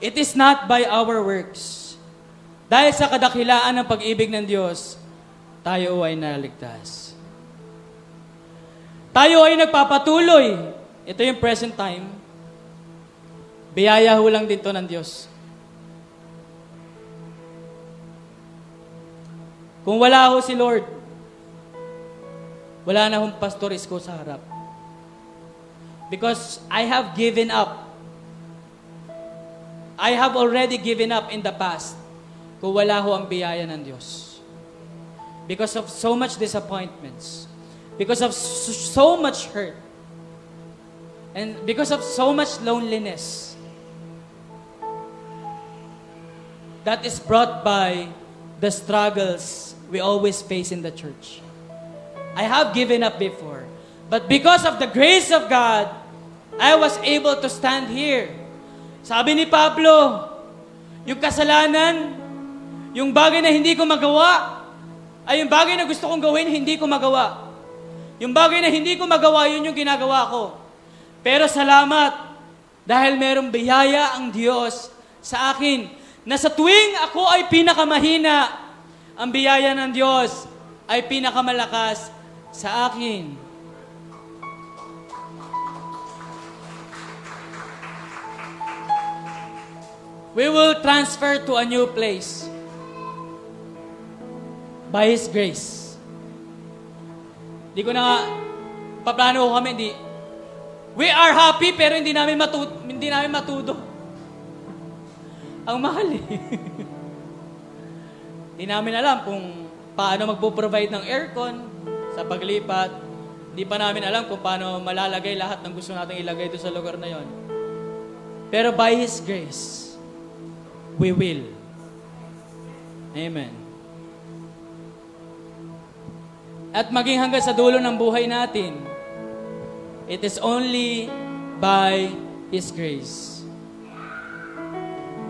[0.00, 1.94] It is not by our works.
[2.68, 4.96] Dahil sa kadakilaan ng pag-ibig ng Diyos,
[5.60, 7.12] tayo ay naligtas.
[9.12, 10.76] Tayo ay nagpapatuloy.
[11.04, 12.08] Ito yung present time.
[13.76, 15.28] Biyaya ho lang din to ng Diyos.
[19.84, 20.97] Kung wala ho si Lord,
[22.88, 24.40] wala na hong pastor isko sa harap.
[26.08, 27.84] Because I have given up.
[30.00, 32.00] I have already given up in the past
[32.64, 34.40] kung wala ho ang biyaya ng Diyos.
[35.44, 37.44] Because of so much disappointments.
[38.00, 39.76] Because of so much hurt.
[41.36, 43.52] And because of so much loneliness.
[46.88, 48.08] That is brought by
[48.64, 51.44] the struggles we always face in the church.
[52.38, 53.66] I have given up before.
[54.06, 55.90] But because of the grace of God,
[56.54, 58.30] I was able to stand here.
[59.02, 60.22] Sabi ni Pablo,
[61.02, 62.14] yung kasalanan,
[62.94, 64.62] yung bagay na hindi ko magawa,
[65.26, 67.50] ay yung bagay na gusto kong gawin, hindi ko magawa.
[68.22, 70.42] Yung bagay na hindi ko magawa, yun yung ginagawa ko.
[71.26, 72.38] Pero salamat,
[72.86, 75.90] dahil merong biyaya ang Diyos sa akin,
[76.22, 78.46] na sa tuwing ako ay pinakamahina,
[79.18, 80.46] ang biyaya ng Diyos
[80.86, 82.14] ay pinakamalakas
[82.52, 83.36] sa akin.
[90.38, 92.46] We will transfer to a new place
[94.94, 95.98] by His grace.
[97.74, 98.22] Di ko na
[99.02, 99.90] paplano ko kami, hindi.
[100.98, 102.86] We are happy pero hindi namin matuto.
[102.86, 103.74] Hindi namin matuto.
[105.68, 106.24] Ang mahal eh.
[108.58, 109.42] Hindi namin alam kung
[109.94, 111.77] paano magpo-provide ng aircon
[112.18, 112.90] sa paglipat.
[113.54, 116.98] Hindi pa namin alam kung paano malalagay lahat ng gusto nating ilagay doon sa lugar
[116.98, 117.26] na yon.
[118.50, 119.94] Pero by His grace,
[120.98, 121.46] we will.
[123.14, 123.54] Amen.
[126.74, 128.82] At maging hanggang sa dulo ng buhay natin,
[130.10, 131.06] it is only
[131.62, 132.10] by
[132.50, 133.46] His grace.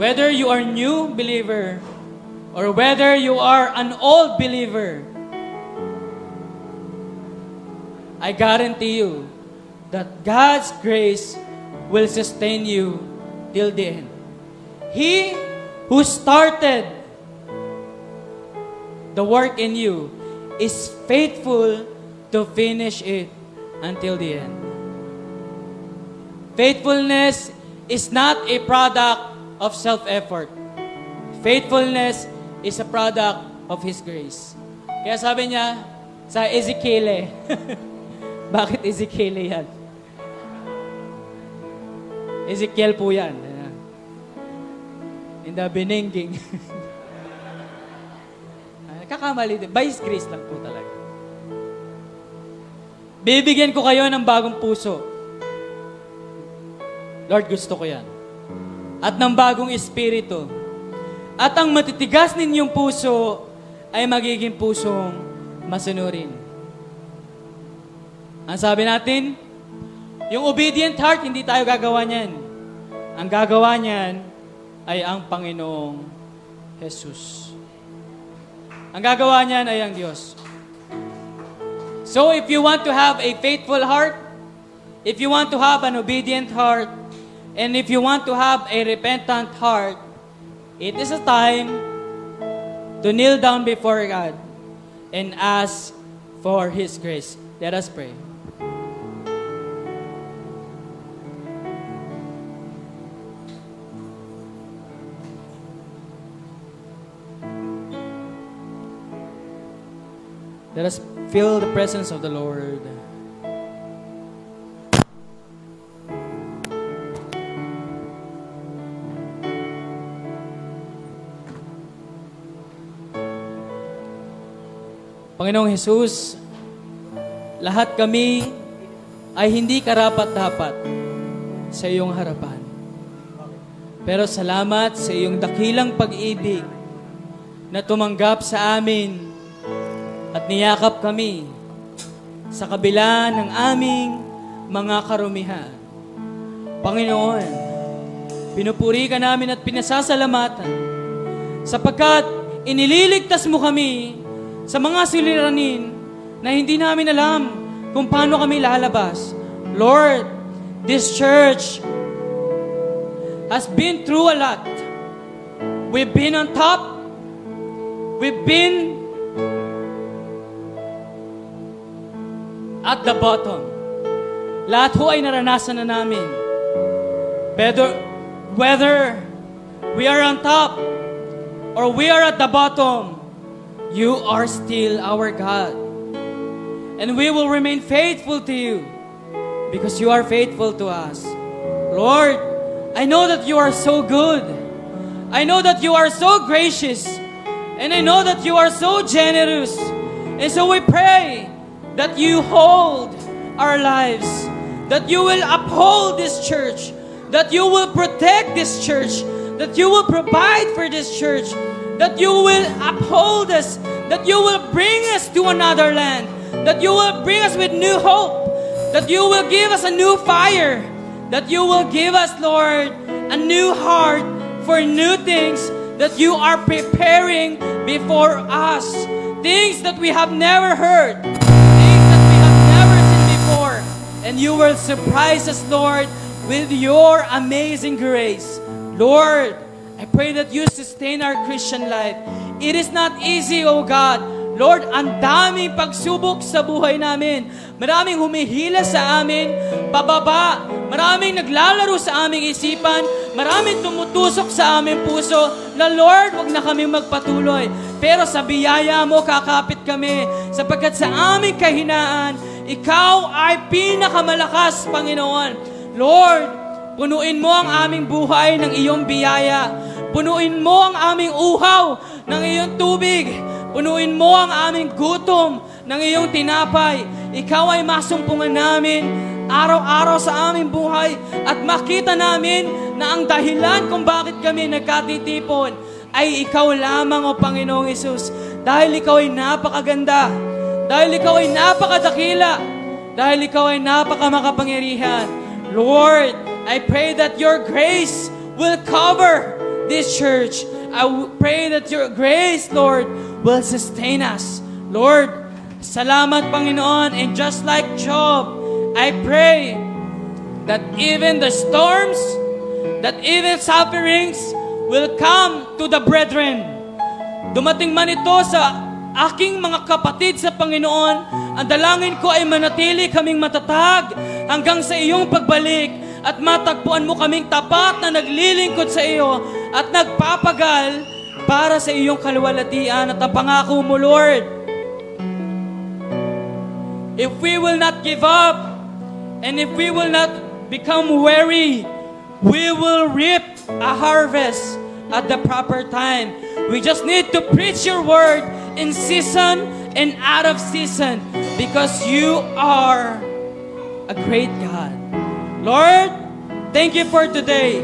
[0.00, 1.82] Whether you are new believer
[2.54, 5.02] or whether you are an old believer,
[8.20, 9.30] I guarantee you
[9.90, 11.38] that God's grace
[11.88, 12.98] will sustain you
[13.52, 14.08] till the end.
[14.92, 15.34] He
[15.88, 16.84] who started
[19.14, 20.10] the work in you
[20.60, 21.86] is faithful
[22.32, 23.28] to finish it
[23.82, 24.54] until the end.
[26.56, 27.50] Faithfulness
[27.88, 29.20] is not a product
[29.60, 30.50] of self-effort.
[31.42, 32.26] Faithfulness
[32.62, 34.58] is a product of His grace.
[34.86, 35.78] Kaya sabi niya
[36.26, 37.30] sa Ezekiel,
[38.48, 39.66] bakit Ezekiel yan?
[42.48, 43.36] Ezekiel po yan.
[45.48, 46.36] In the beninging.
[49.08, 49.72] Kakamali din.
[49.72, 50.92] By His grace lang po talaga.
[53.24, 55.00] Bibigyan ko kayo ng bagong puso.
[57.28, 58.04] Lord, gusto ko yan.
[59.00, 60.48] At ng bagong espiritu
[61.38, 63.46] at ang matitigas ninyong puso
[63.94, 65.14] ay magiging pusong
[65.70, 66.47] masunurin.
[68.48, 69.36] Ang sabi natin,
[70.32, 72.32] yung obedient heart, hindi tayo gagawa niyan.
[73.20, 74.24] Ang gagawa niyan
[74.88, 76.00] ay ang Panginoong
[76.80, 77.52] Jesus.
[78.96, 80.32] Ang gagawa niyan ay ang Diyos.
[82.08, 84.16] So if you want to have a faithful heart,
[85.04, 86.88] if you want to have an obedient heart,
[87.52, 90.00] and if you want to have a repentant heart,
[90.80, 91.68] it is a time
[93.04, 94.32] to kneel down before God
[95.12, 95.92] and ask
[96.40, 97.36] for His grace.
[97.60, 98.27] Let us pray.
[110.78, 111.02] Let us
[111.34, 112.78] feel the presence of the Lord.
[125.34, 126.38] Panginoong Jesus,
[127.58, 128.54] lahat kami
[129.34, 130.78] ay hindi karapat-dapat
[131.74, 132.62] sa iyong harapan.
[134.06, 136.62] Pero salamat sa iyong dakilang pag-ibig
[137.74, 139.37] na tumanggap sa amin
[140.38, 141.42] at niyakap kami
[142.46, 144.10] sa kabila ng aming
[144.70, 145.70] mga karumihan.
[146.78, 147.48] Panginoon,
[148.54, 150.70] pinupuri ka namin at pinasasalamatan
[151.66, 152.22] sapagkat
[152.62, 154.22] inililigtas mo kami
[154.70, 155.90] sa mga suliranin
[156.38, 157.42] na hindi namin alam
[157.90, 159.34] kung paano kami lalabas.
[159.74, 160.22] Lord,
[160.86, 161.82] this church
[163.50, 164.62] has been through a lot.
[165.90, 166.94] We've been on top.
[168.22, 168.98] We've been
[172.88, 173.68] at the bottom.
[174.64, 176.24] Lahat ho ay naranasan na namin.
[177.52, 177.92] Whether,
[178.56, 179.20] whether
[179.92, 180.80] we are on top
[181.76, 183.20] or we are at the bottom,
[183.92, 185.76] you are still our God.
[186.96, 188.88] And we will remain faithful to you
[189.70, 191.24] because you are faithful to us.
[191.92, 192.40] Lord,
[192.96, 194.44] I know that you are so good.
[195.30, 197.04] I know that you are so gracious.
[197.76, 199.76] And I know that you are so generous.
[199.76, 201.47] And so we pray
[201.98, 203.10] that you hold
[203.58, 204.46] our lives,
[204.88, 206.92] that you will uphold this church,
[207.30, 209.22] that you will protect this church,
[209.58, 211.50] that you will provide for this church,
[211.98, 216.28] that you will uphold us, that you will bring us to another land,
[216.64, 218.46] that you will bring us with new hope,
[218.92, 220.78] that you will give us a new fire,
[221.30, 224.22] that you will give us, Lord, a new heart
[224.64, 225.68] for new things
[225.98, 228.86] that you are preparing before us.
[229.42, 231.22] Things that we have never heard,
[234.26, 236.08] And you will surprise us, Lord,
[236.48, 238.58] with your amazing grace.
[238.98, 239.54] Lord,
[239.98, 242.16] I pray that you sustain our Christian life.
[242.58, 244.38] It is not easy, O God.
[244.58, 247.46] Lord, ang daming pagsubok sa buhay namin.
[247.78, 249.54] Maraming humihila sa amin,
[249.94, 250.66] pababa.
[250.90, 253.06] Maraming naglalaro sa aming isipan.
[253.38, 257.70] Maraming tumutusok sa aming puso na Lord, wag na kami magpatuloy.
[258.02, 260.26] Pero sa biyaya mo, kakapit kami.
[260.50, 262.34] Sapagkat sa aming kahinaan,
[262.68, 265.50] ikaw ay pinakamalakas, Panginoon.
[265.96, 266.44] Lord,
[267.00, 269.72] punuin mo ang aming buhay ng iyong biyaya.
[270.12, 271.96] Punuin mo ang aming uhaw
[272.28, 273.32] ng iyong tubig.
[273.72, 277.04] Punuin mo ang aming gutom ng iyong tinapay.
[277.32, 279.08] Ikaw ay masumpungan namin
[279.48, 281.16] araw-araw sa aming buhay
[281.48, 282.68] at makita namin
[283.00, 285.72] na ang dahilan kung bakit kami nagkatitipon
[286.12, 288.28] ay ikaw lamang o Panginoong Isus.
[288.60, 290.47] Dahil ikaw ay napakaganda.
[290.88, 292.52] Dahil ikaw ay napakadakila.
[293.12, 295.28] Dahil ikaw ay napakamakapangyarihan.
[295.76, 296.32] Lord,
[296.64, 299.60] I pray that your grace will cover
[299.92, 300.64] this church.
[300.88, 301.04] I
[301.36, 303.04] pray that your grace, Lord,
[303.44, 304.64] will sustain us.
[304.88, 305.28] Lord,
[305.84, 307.12] salamat Panginoon.
[307.12, 308.56] And just like Job,
[308.96, 309.76] I pray
[310.64, 312.16] that even the storms,
[313.04, 314.40] that even sufferings
[314.88, 316.64] will come to the brethren.
[317.52, 318.87] Dumating man ito sa
[319.18, 321.16] aking mga kapatid sa Panginoon,
[321.58, 324.14] ang dalangin ko ay manatili kaming matatag
[324.46, 325.90] hanggang sa iyong pagbalik
[326.22, 329.42] at matagpuan mo kaming tapat na naglilingkod sa iyo
[329.74, 331.02] at nagpapagal
[331.50, 334.44] para sa iyong kaluwalhatian at ang pangako mo, Lord.
[337.18, 338.78] If we will not give up
[339.42, 340.30] and if we will not
[340.70, 341.82] become weary,
[342.38, 344.78] we will reap a harvest
[345.10, 346.38] at the proper time.
[346.70, 348.46] We just need to preach your word
[348.78, 349.66] in season
[349.98, 351.18] and out of season
[351.58, 353.18] because you are
[354.06, 354.94] a great God.
[355.66, 356.14] Lord,
[356.70, 357.82] thank you for today.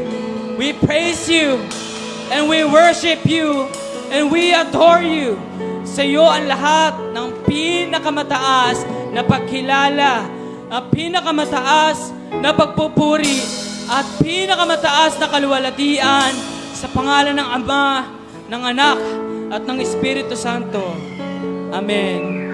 [0.55, 1.59] We praise you
[2.31, 3.67] and we worship you
[4.07, 5.35] and we adore you.
[5.83, 10.25] Sa iyo ang lahat ng pinakamataas na pagkilala,
[10.71, 16.33] ang pinakamataas na pagpupuri, at pinakamataas na kaluwalhatian
[16.73, 18.09] sa pangalan ng Ama
[18.49, 18.97] ng Anak,
[19.55, 20.83] at ng Espiritu Santo.
[21.71, 22.44] Amen.